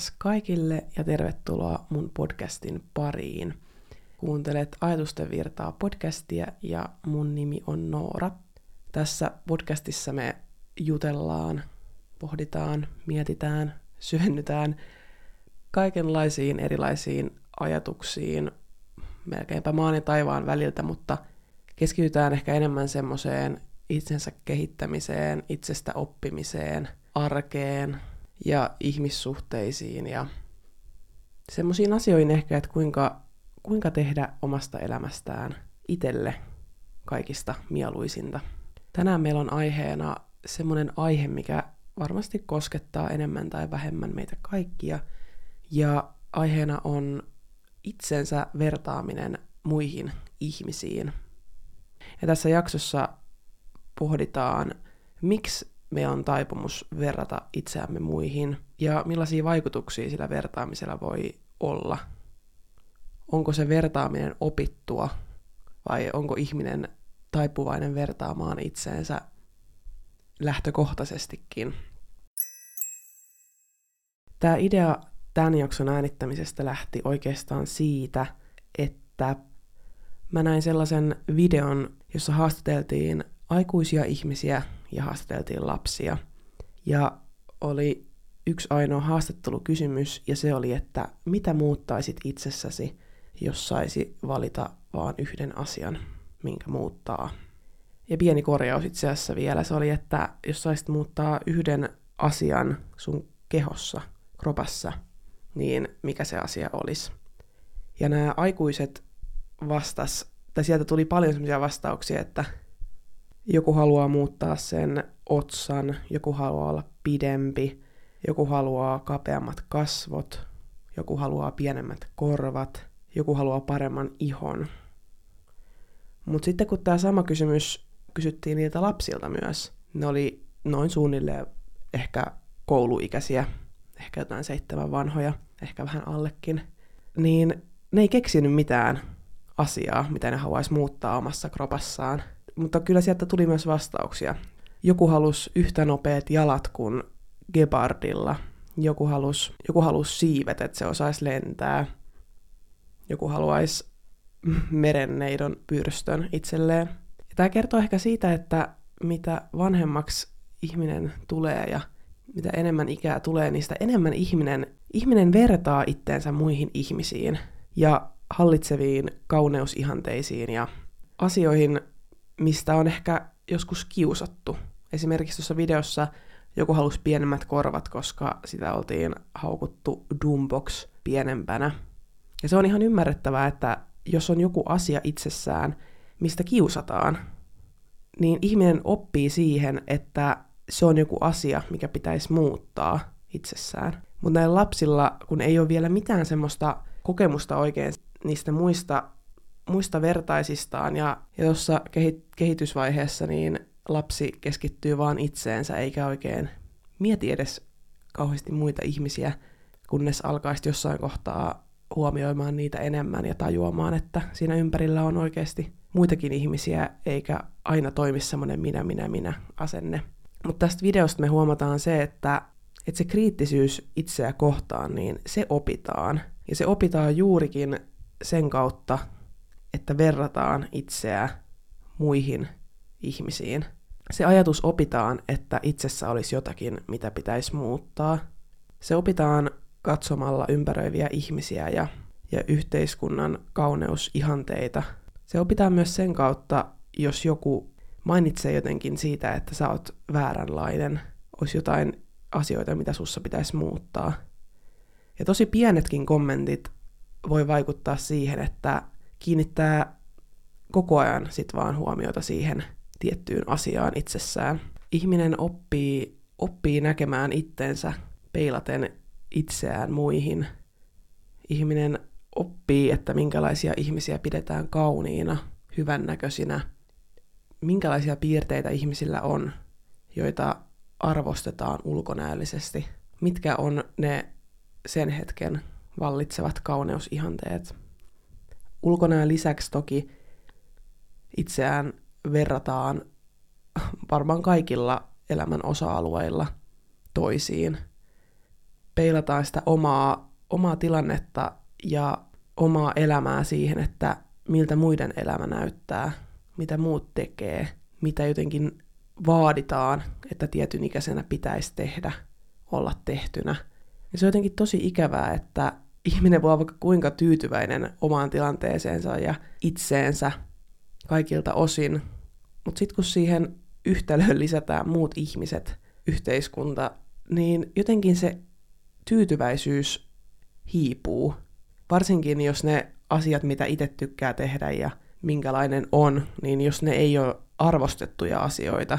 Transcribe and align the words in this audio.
Taas 0.00 0.14
kaikille 0.18 0.86
ja 0.96 1.04
tervetuloa 1.04 1.86
mun 1.90 2.10
podcastin 2.16 2.84
pariin. 2.94 3.54
Kuuntelet 4.18 4.76
Ajatusten 4.80 5.30
virtaa 5.30 5.72
podcastia 5.72 6.46
ja 6.62 6.88
mun 7.06 7.34
nimi 7.34 7.60
on 7.66 7.90
Noora. 7.90 8.30
Tässä 8.92 9.30
podcastissa 9.46 10.12
me 10.12 10.36
jutellaan, 10.80 11.62
pohditaan, 12.18 12.86
mietitään, 13.06 13.80
syvennytään 13.98 14.76
kaikenlaisiin 15.70 16.60
erilaisiin 16.60 17.40
ajatuksiin, 17.60 18.50
melkeinpä 19.26 19.72
maan 19.72 19.94
ja 19.94 20.00
taivaan 20.00 20.46
väliltä, 20.46 20.82
mutta 20.82 21.18
keskitytään 21.76 22.32
ehkä 22.32 22.54
enemmän 22.54 22.88
semmoiseen 22.88 23.60
itsensä 23.88 24.32
kehittämiseen, 24.44 25.42
itsestä 25.48 25.92
oppimiseen, 25.94 26.88
arkeen 27.14 28.00
ja 28.44 28.76
ihmissuhteisiin 28.80 30.06
ja 30.06 30.26
semmoisiin 31.52 31.92
asioihin 31.92 32.30
ehkä, 32.30 32.56
että 32.56 32.70
kuinka, 32.70 33.20
kuinka 33.62 33.90
tehdä 33.90 34.32
omasta 34.42 34.78
elämästään 34.78 35.56
itselle 35.88 36.34
kaikista 37.04 37.54
mieluisinta. 37.70 38.40
Tänään 38.92 39.20
meillä 39.20 39.40
on 39.40 39.52
aiheena 39.52 40.16
semmoinen 40.46 40.92
aihe, 40.96 41.28
mikä 41.28 41.62
varmasti 41.98 42.38
koskettaa 42.38 43.10
enemmän 43.10 43.50
tai 43.50 43.70
vähemmän 43.70 44.14
meitä 44.14 44.36
kaikkia, 44.42 44.98
ja 45.70 46.14
aiheena 46.32 46.80
on 46.84 47.22
itsensä 47.84 48.46
vertaaminen 48.58 49.38
muihin 49.62 50.12
ihmisiin. 50.40 51.12
Ja 52.22 52.26
tässä 52.26 52.48
jaksossa 52.48 53.08
pohditaan, 53.98 54.74
miksi 55.22 55.69
me 55.90 56.08
on 56.08 56.24
taipumus 56.24 56.84
verrata 56.98 57.42
itseämme 57.52 58.00
muihin 58.00 58.56
ja 58.78 59.02
millaisia 59.06 59.44
vaikutuksia 59.44 60.10
sillä 60.10 60.28
vertaamisella 60.28 61.00
voi 61.00 61.34
olla. 61.60 61.98
Onko 63.32 63.52
se 63.52 63.68
vertaaminen 63.68 64.34
opittua 64.40 65.08
vai 65.88 66.10
onko 66.12 66.34
ihminen 66.38 66.88
taipuvainen 67.30 67.94
vertaamaan 67.94 68.58
itseensä 68.58 69.20
lähtökohtaisestikin. 70.40 71.74
Tämä 74.38 74.56
idea 74.56 74.96
tämän 75.34 75.54
jakson 75.54 75.88
äänittämisestä 75.88 76.64
lähti 76.64 77.00
oikeastaan 77.04 77.66
siitä, 77.66 78.26
että 78.78 79.36
mä 80.32 80.42
näin 80.42 80.62
sellaisen 80.62 81.16
videon, 81.36 81.96
jossa 82.14 82.32
haastateltiin 82.32 83.24
aikuisia 83.48 84.04
ihmisiä 84.04 84.62
ja 84.92 85.02
haastateltiin 85.02 85.66
lapsia. 85.66 86.16
Ja 86.86 87.18
oli 87.60 88.06
yksi 88.46 88.68
ainoa 88.70 89.00
haastattelukysymys, 89.00 90.22
ja 90.26 90.36
se 90.36 90.54
oli, 90.54 90.72
että 90.72 91.08
mitä 91.24 91.54
muuttaisit 91.54 92.16
itsessäsi, 92.24 92.98
jos 93.40 93.68
saisi 93.68 94.16
valita 94.26 94.70
vain 94.92 95.14
yhden 95.18 95.58
asian, 95.58 95.98
minkä 96.42 96.70
muuttaa. 96.70 97.30
Ja 98.08 98.16
pieni 98.16 98.42
korjaus 98.42 98.84
itse 98.84 99.08
asiassa 99.08 99.36
vielä, 99.36 99.64
se 99.64 99.74
oli, 99.74 99.90
että 99.90 100.28
jos 100.46 100.62
saisit 100.62 100.88
muuttaa 100.88 101.40
yhden 101.46 101.88
asian 102.18 102.78
sun 102.96 103.28
kehossa, 103.48 104.00
kropassa, 104.38 104.92
niin 105.54 105.88
mikä 106.02 106.24
se 106.24 106.38
asia 106.38 106.70
olisi. 106.72 107.12
Ja 108.00 108.08
nämä 108.08 108.34
aikuiset 108.36 109.04
vastas, 109.68 110.30
tai 110.54 110.64
sieltä 110.64 110.84
tuli 110.84 111.04
paljon 111.04 111.32
sellaisia 111.32 111.60
vastauksia, 111.60 112.20
että 112.20 112.44
joku 113.46 113.72
haluaa 113.72 114.08
muuttaa 114.08 114.56
sen 114.56 115.04
otsan, 115.28 115.96
joku 116.10 116.32
haluaa 116.32 116.70
olla 116.70 116.84
pidempi, 117.02 117.82
joku 118.26 118.46
haluaa 118.46 118.98
kapeammat 118.98 119.64
kasvot, 119.68 120.46
joku 120.96 121.16
haluaa 121.16 121.50
pienemmät 121.50 121.98
korvat, 122.14 122.86
joku 123.14 123.34
haluaa 123.34 123.60
paremman 123.60 124.10
ihon. 124.18 124.66
Mutta 126.24 126.44
sitten 126.44 126.66
kun 126.66 126.84
tämä 126.84 126.98
sama 126.98 127.22
kysymys 127.22 127.86
kysyttiin 128.14 128.56
niiltä 128.56 128.82
lapsilta 128.82 129.28
myös, 129.28 129.72
ne 129.94 130.06
oli 130.06 130.44
noin 130.64 130.90
suunnilleen 130.90 131.46
ehkä 131.94 132.24
kouluikäisiä, 132.66 133.44
ehkä 134.00 134.20
jotain 134.20 134.44
seitsemän 134.44 134.90
vanhoja, 134.90 135.32
ehkä 135.62 135.84
vähän 135.84 136.08
allekin, 136.08 136.60
niin 137.16 137.62
ne 137.92 138.00
ei 138.00 138.08
keksinyt 138.08 138.54
mitään 138.54 139.00
asiaa, 139.56 140.06
mitä 140.10 140.30
ne 140.30 140.36
haluaisi 140.36 140.72
muuttaa 140.72 141.16
omassa 141.16 141.48
kropassaan– 141.48 142.22
mutta 142.60 142.80
kyllä 142.80 143.00
sieltä 143.00 143.26
tuli 143.26 143.46
myös 143.46 143.66
vastauksia. 143.66 144.34
Joku 144.82 145.06
halusi 145.06 145.50
yhtä 145.54 145.84
nopeat 145.84 146.30
jalat 146.30 146.68
kuin 146.68 147.02
Gebardilla. 147.54 148.36
Joku 148.76 149.06
halusi, 149.06 149.52
joku 149.68 149.80
halusi 149.80 150.18
siivet, 150.18 150.60
että 150.60 150.78
se 150.78 150.86
osaisi 150.86 151.24
lentää. 151.24 151.86
Joku 153.08 153.28
haluaisi 153.28 153.90
merenneidon 154.70 155.56
pyrstön 155.66 156.28
itselleen. 156.32 156.88
Ja 157.18 157.34
tämä 157.36 157.48
kertoo 157.48 157.80
ehkä 157.80 157.98
siitä, 157.98 158.32
että 158.32 158.68
mitä 159.04 159.42
vanhemmaksi 159.56 160.28
ihminen 160.62 161.12
tulee 161.28 161.64
ja 161.64 161.80
mitä 162.34 162.50
enemmän 162.56 162.88
ikää 162.88 163.20
tulee, 163.20 163.50
niin 163.50 163.62
sitä 163.62 163.74
enemmän 163.80 164.12
ihminen, 164.12 164.66
ihminen 164.92 165.32
vertaa 165.32 165.84
itteensä 165.86 166.32
muihin 166.32 166.70
ihmisiin 166.74 167.38
ja 167.76 168.10
hallitseviin 168.30 169.10
kauneusihanteisiin 169.26 170.50
ja 170.50 170.68
asioihin, 171.18 171.80
mistä 172.40 172.74
on 172.74 172.86
ehkä 172.86 173.26
joskus 173.50 173.84
kiusattu. 173.84 174.56
Esimerkiksi 174.92 175.36
tuossa 175.36 175.56
videossa 175.56 176.08
joku 176.56 176.74
halusi 176.74 177.00
pienemmät 177.04 177.44
korvat, 177.44 177.88
koska 177.88 178.40
sitä 178.44 178.74
oltiin 178.74 179.14
haukuttu 179.34 180.06
Doombox 180.24 180.86
pienempänä. 181.04 181.70
Ja 182.42 182.48
se 182.48 182.56
on 182.56 182.66
ihan 182.66 182.82
ymmärrettävää, 182.82 183.46
että 183.46 183.78
jos 184.06 184.30
on 184.30 184.40
joku 184.40 184.62
asia 184.66 185.00
itsessään, 185.04 185.76
mistä 186.20 186.44
kiusataan, 186.44 187.18
niin 188.20 188.38
ihminen 188.42 188.80
oppii 188.84 189.30
siihen, 189.30 189.82
että 189.86 190.36
se 190.70 190.86
on 190.86 190.98
joku 190.98 191.16
asia, 191.20 191.62
mikä 191.70 191.88
pitäisi 191.88 192.32
muuttaa 192.32 193.00
itsessään. 193.34 194.02
Mutta 194.20 194.40
näillä 194.40 194.54
lapsilla, 194.54 195.16
kun 195.28 195.40
ei 195.40 195.58
ole 195.58 195.68
vielä 195.68 195.88
mitään 195.88 196.26
semmoista 196.26 196.76
kokemusta 197.02 197.56
oikein 197.56 197.92
niistä 198.24 198.52
muista 198.52 199.02
muista 199.68 200.02
vertaisistaan 200.02 200.96
ja, 200.96 201.16
ja 201.38 201.44
tuossa 201.44 201.80
kehitysvaiheessa 202.36 203.26
niin 203.26 203.60
lapsi 203.88 204.32
keskittyy 204.40 204.98
vaan 204.98 205.18
itseensä 205.18 205.76
eikä 205.76 206.06
oikein 206.06 206.48
mieti 206.98 207.32
edes 207.32 207.66
kauheasti 208.12 208.52
muita 208.52 208.82
ihmisiä, 208.84 209.32
kunnes 209.88 210.20
alkaisi 210.20 210.68
jossain 210.68 210.98
kohtaa 210.98 211.70
huomioimaan 211.96 212.56
niitä 212.56 212.78
enemmän 212.78 213.24
ja 213.24 213.34
tajuamaan, 213.34 213.94
että 213.94 214.20
siinä 214.32 214.54
ympärillä 214.54 215.02
on 215.02 215.16
oikeasti 215.16 215.72
muitakin 215.92 216.32
ihmisiä, 216.32 216.90
eikä 217.06 217.40
aina 217.64 217.90
toimi 217.90 218.20
semmoinen 218.20 218.60
minä, 218.60 218.84
minä, 218.84 219.08
minä 219.08 219.32
asenne. 219.56 220.02
Mutta 220.46 220.66
tästä 220.66 220.82
videosta 220.82 221.20
me 221.20 221.26
huomataan 221.26 221.80
se, 221.80 222.02
että, 222.02 222.42
että 222.86 222.98
se 222.98 223.04
kriittisyys 223.04 223.90
itseä 223.96 224.32
kohtaan, 224.32 224.94
niin 224.94 225.18
se 225.26 225.46
opitaan. 225.48 226.20
Ja 226.48 226.56
se 226.56 226.66
opitaan 226.66 227.16
juurikin 227.16 227.80
sen 228.22 228.50
kautta, 228.50 228.98
että 229.74 229.98
verrataan 229.98 230.68
itseä 230.72 231.28
muihin 231.98 232.48
ihmisiin. 233.00 233.64
Se 234.10 234.24
ajatus 234.24 234.64
opitaan, 234.64 235.22
että 235.28 235.60
itsessä 235.62 236.10
olisi 236.10 236.34
jotakin, 236.34 236.80
mitä 236.88 237.10
pitäisi 237.10 237.56
muuttaa. 237.56 238.18
Se 238.80 238.96
opitaan 238.96 239.50
katsomalla 239.82 240.44
ympäröiviä 240.48 241.08
ihmisiä 241.12 241.68
ja, 241.68 241.86
ja 242.32 242.44
yhteiskunnan 242.48 243.38
kauneusihanteita. 243.52 244.82
Se 245.26 245.40
opitaan 245.40 245.72
myös 245.72 245.94
sen 245.94 246.14
kautta, 246.14 246.66
jos 246.98 247.24
joku 247.24 247.70
mainitsee 248.04 248.52
jotenkin 248.52 248.98
siitä, 248.98 249.32
että 249.34 249.54
sä 249.54 249.68
oot 249.68 249.94
vääränlainen, 250.12 251.00
olisi 251.40 251.58
jotain 251.58 252.02
asioita, 252.32 252.74
mitä 252.74 252.92
sussa 252.92 253.20
pitäisi 253.20 253.56
muuttaa. 253.56 254.12
Ja 255.18 255.24
tosi 255.24 255.46
pienetkin 255.46 256.06
kommentit 256.06 256.70
voi 257.28 257.46
vaikuttaa 257.46 257.96
siihen, 257.96 258.38
että 258.38 258.82
kiinnittää 259.20 260.00
koko 260.72 260.98
ajan 260.98 261.26
sit 261.30 261.54
vaan 261.54 261.76
huomiota 261.76 262.20
siihen 262.20 262.64
tiettyyn 262.98 263.48
asiaan 263.48 263.92
itsessään. 263.94 264.60
Ihminen 264.92 265.40
oppii, 265.40 266.20
oppii 266.38 266.80
näkemään 266.80 267.32
itsensä 267.32 267.92
peilaten 268.32 268.92
itseään 269.30 269.92
muihin. 269.92 270.46
Ihminen 271.48 271.98
oppii, 272.36 272.90
että 272.90 273.14
minkälaisia 273.14 273.72
ihmisiä 273.76 274.18
pidetään 274.18 274.68
kauniina, 274.68 275.36
hyvännäköisinä, 275.76 276.60
minkälaisia 277.60 278.16
piirteitä 278.16 278.70
ihmisillä 278.70 279.20
on, 279.20 279.52
joita 280.16 280.56
arvostetaan 281.00 281.78
ulkonäöllisesti, 281.84 282.88
mitkä 283.20 283.56
on 283.56 283.84
ne 283.96 284.28
sen 284.86 285.08
hetken 285.08 285.60
vallitsevat 286.00 286.60
kauneusihanteet. 286.60 287.79
Ulkonäön 288.82 289.28
lisäksi 289.28 289.70
toki 289.70 290.10
itseään 291.36 291.92
verrataan 292.32 293.02
varmaan 294.10 294.42
kaikilla 294.42 295.08
elämän 295.30 295.60
osa-alueilla 295.62 296.46
toisiin. 297.14 297.78
peilataan 298.94 299.44
sitä 299.44 299.62
omaa, 299.66 300.32
omaa 300.50 300.76
tilannetta 300.76 301.52
ja 301.84 302.18
omaa 302.56 302.92
elämää 302.96 303.44
siihen, 303.44 303.78
että 303.78 304.16
miltä 304.48 304.76
muiden 304.76 305.12
elämä 305.16 305.46
näyttää, 305.46 306.12
mitä 306.56 306.78
muut 306.78 307.14
tekee, 307.14 307.68
mitä 308.00 308.26
jotenkin 308.26 308.82
vaaditaan, 309.26 310.02
että 310.32 310.46
tietyn 310.46 310.84
ikäisenä 310.84 311.24
pitäisi 311.28 311.72
tehdä, 311.76 312.12
olla 312.72 312.92
tehtynä. 313.04 313.56
Ja 314.12 314.18
se 314.18 314.26
on 314.26 314.28
jotenkin 314.28 314.52
tosi 314.56 314.78
ikävää, 314.82 315.32
että 315.32 315.72
ihminen 316.04 316.42
voi 316.42 316.48
olla 316.48 316.58
vaikka 316.58 316.76
kuinka 316.80 317.10
tyytyväinen 317.10 317.90
omaan 318.00 318.30
tilanteeseensa 318.30 319.18
ja 319.18 319.34
itseensä 319.62 320.32
kaikilta 321.06 321.54
osin, 321.54 322.02
mutta 322.64 322.78
sitten 322.78 322.94
kun 322.94 323.04
siihen 323.04 323.56
yhtälöön 323.84 324.38
lisätään 324.38 324.88
muut 324.88 325.12
ihmiset, 325.16 325.78
yhteiskunta, 326.06 326.90
niin 327.30 327.72
jotenkin 327.76 328.16
se 328.16 328.38
tyytyväisyys 329.08 330.08
hiipuu. 330.72 331.34
Varsinkin 331.90 332.40
jos 332.40 332.64
ne 332.64 332.92
asiat, 333.10 333.42
mitä 333.42 333.64
itse 333.64 333.86
tykkää 333.86 334.34
tehdä 334.34 334.70
ja 334.70 334.90
minkälainen 335.22 335.86
on, 335.92 336.26
niin 336.42 336.60
jos 336.60 336.82
ne 336.82 336.92
ei 336.92 337.18
ole 337.18 337.36
arvostettuja 337.58 338.40
asioita, 338.40 338.98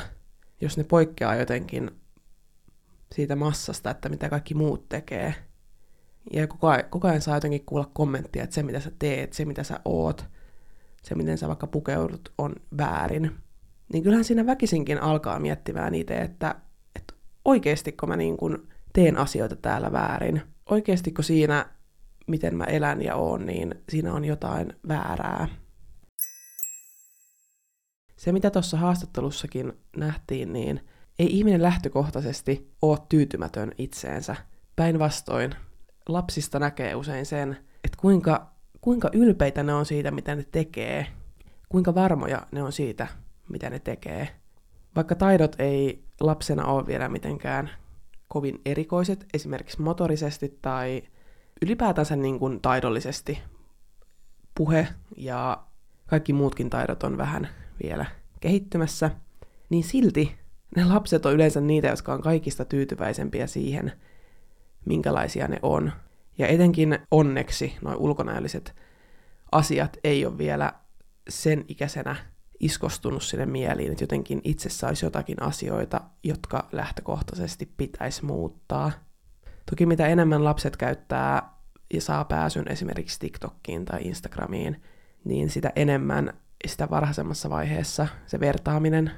jos 0.62 0.77
ne 0.77 0.83
poikkeaa 0.83 1.36
jotenkin 1.36 1.92
siitä 3.15 3.36
massasta, 3.36 3.89
että 3.92 4.09
mitä 4.09 4.30
kaikki 4.30 4.53
muut 4.53 4.89
tekee. 4.89 5.36
Ja 6.33 6.47
koko 6.47 6.68
ajan, 6.68 6.83
koko 6.89 7.07
ajan 7.07 7.21
saa 7.21 7.38
jotenkin 7.38 7.65
kuulla 7.65 7.89
kommenttia, 7.94 8.44
että 8.44 8.53
se 8.53 8.63
mitä 8.63 8.79
sä 8.79 8.91
teet, 9.00 9.33
se 9.33 9.45
mitä 9.45 9.63
sä 9.63 9.79
oot, 9.85 10.25
se 11.03 11.15
miten 11.15 11.38
sä 11.38 11.47
vaikka 11.47 11.68
pukeudut 11.68 12.33
on 12.38 12.56
väärin. 12.77 13.31
Niin 13.94 14.03
kyllähän 14.03 14.23
siinä 14.23 14.45
väkisinkin 14.45 15.01
alkaa 15.01 15.39
miettimään 15.39 15.95
itse, 15.95 16.18
että, 16.18 16.56
että 16.95 17.13
oikeastiko 17.45 18.07
mä 18.07 18.15
niin 18.15 18.38
kuin 18.38 18.57
teen 18.94 19.18
asioita 19.18 19.56
täällä 19.56 19.91
väärin. 19.91 20.41
Oikeastiko 20.69 21.21
siinä, 21.21 21.65
miten 22.27 22.56
mä 22.56 22.63
elän 22.63 23.01
ja 23.01 23.15
oon, 23.15 23.45
niin 23.45 23.75
siinä 23.89 24.13
on 24.13 24.25
jotain 24.25 24.74
väärää. 24.88 25.47
Se, 28.15 28.31
mitä 28.31 28.50
tuossa 28.50 28.77
haastattelussakin 28.77 29.74
nähtiin, 29.97 30.53
niin 30.53 30.81
ei 31.19 31.38
ihminen 31.38 31.62
lähtökohtaisesti 31.62 32.71
ole 32.81 32.97
tyytymätön 33.09 33.71
itseensä. 33.77 34.35
Päinvastoin, 34.75 35.56
lapsista 36.09 36.59
näkee 36.59 36.95
usein 36.95 37.25
sen, 37.25 37.57
että 37.83 37.98
kuinka, 38.01 38.51
kuinka 38.81 39.09
ylpeitä 39.13 39.63
ne 39.63 39.74
on 39.74 39.86
siitä, 39.86 40.12
mitä 40.12 40.36
ne 40.36 40.45
tekee, 40.51 41.07
kuinka 41.69 41.95
varmoja 41.95 42.48
ne 42.51 42.63
on 42.63 42.71
siitä, 42.71 43.07
mitä 43.50 43.69
ne 43.69 43.80
tekee. 43.80 44.30
Vaikka 44.95 45.15
taidot 45.15 45.56
ei 45.59 46.03
lapsena 46.19 46.65
ole 46.65 46.88
vielä 46.88 47.09
mitenkään 47.09 47.69
kovin 48.27 48.62
erikoiset, 48.65 49.25
esimerkiksi 49.33 49.81
motorisesti 49.81 50.57
tai 50.62 51.03
ylipäätänsä 51.62 52.15
niin 52.15 52.39
kuin 52.39 52.62
taidollisesti, 52.62 53.39
puhe 54.56 54.88
ja 55.18 55.63
kaikki 56.07 56.33
muutkin 56.33 56.69
taidot 56.69 57.03
on 57.03 57.18
vähän 57.18 57.48
vielä 57.83 58.06
kehittymässä, 58.39 59.12
niin 59.69 59.83
silti 59.83 60.36
ne 60.75 60.86
lapset 60.86 61.25
on 61.25 61.33
yleensä 61.33 61.62
niitä, 61.62 61.88
jotka 61.88 62.13
on 62.13 62.21
kaikista 62.21 62.65
tyytyväisempiä 62.65 63.48
siihen, 63.48 63.92
minkälaisia 64.85 65.47
ne 65.47 65.59
on. 65.61 65.91
Ja 66.37 66.47
etenkin 66.47 66.99
onneksi 67.11 67.77
noin 67.81 67.97
ulkonäölliset 67.97 68.75
asiat 69.51 69.97
ei 70.03 70.25
ole 70.25 70.37
vielä 70.37 70.73
sen 71.29 71.65
ikäisenä 71.67 72.15
iskostunut 72.59 73.23
sinne 73.23 73.45
mieliin, 73.45 73.91
että 73.91 74.03
jotenkin 74.03 74.41
itse 74.43 74.69
saisi 74.69 75.05
jotakin 75.05 75.41
asioita, 75.41 76.01
jotka 76.23 76.67
lähtökohtaisesti 76.71 77.73
pitäisi 77.77 78.25
muuttaa. 78.25 78.91
Toki 79.69 79.85
mitä 79.85 80.07
enemmän 80.07 80.43
lapset 80.43 80.77
käyttää 80.77 81.51
ja 81.93 82.01
saa 82.01 82.25
pääsyn 82.25 82.67
esimerkiksi 82.67 83.19
TikTokkiin 83.19 83.85
tai 83.85 84.01
Instagramiin, 84.03 84.81
niin 85.23 85.49
sitä 85.49 85.71
enemmän 85.75 86.33
sitä 86.67 86.89
varhaisemmassa 86.89 87.49
vaiheessa 87.49 88.07
se 88.25 88.39
vertaaminen 88.39 89.11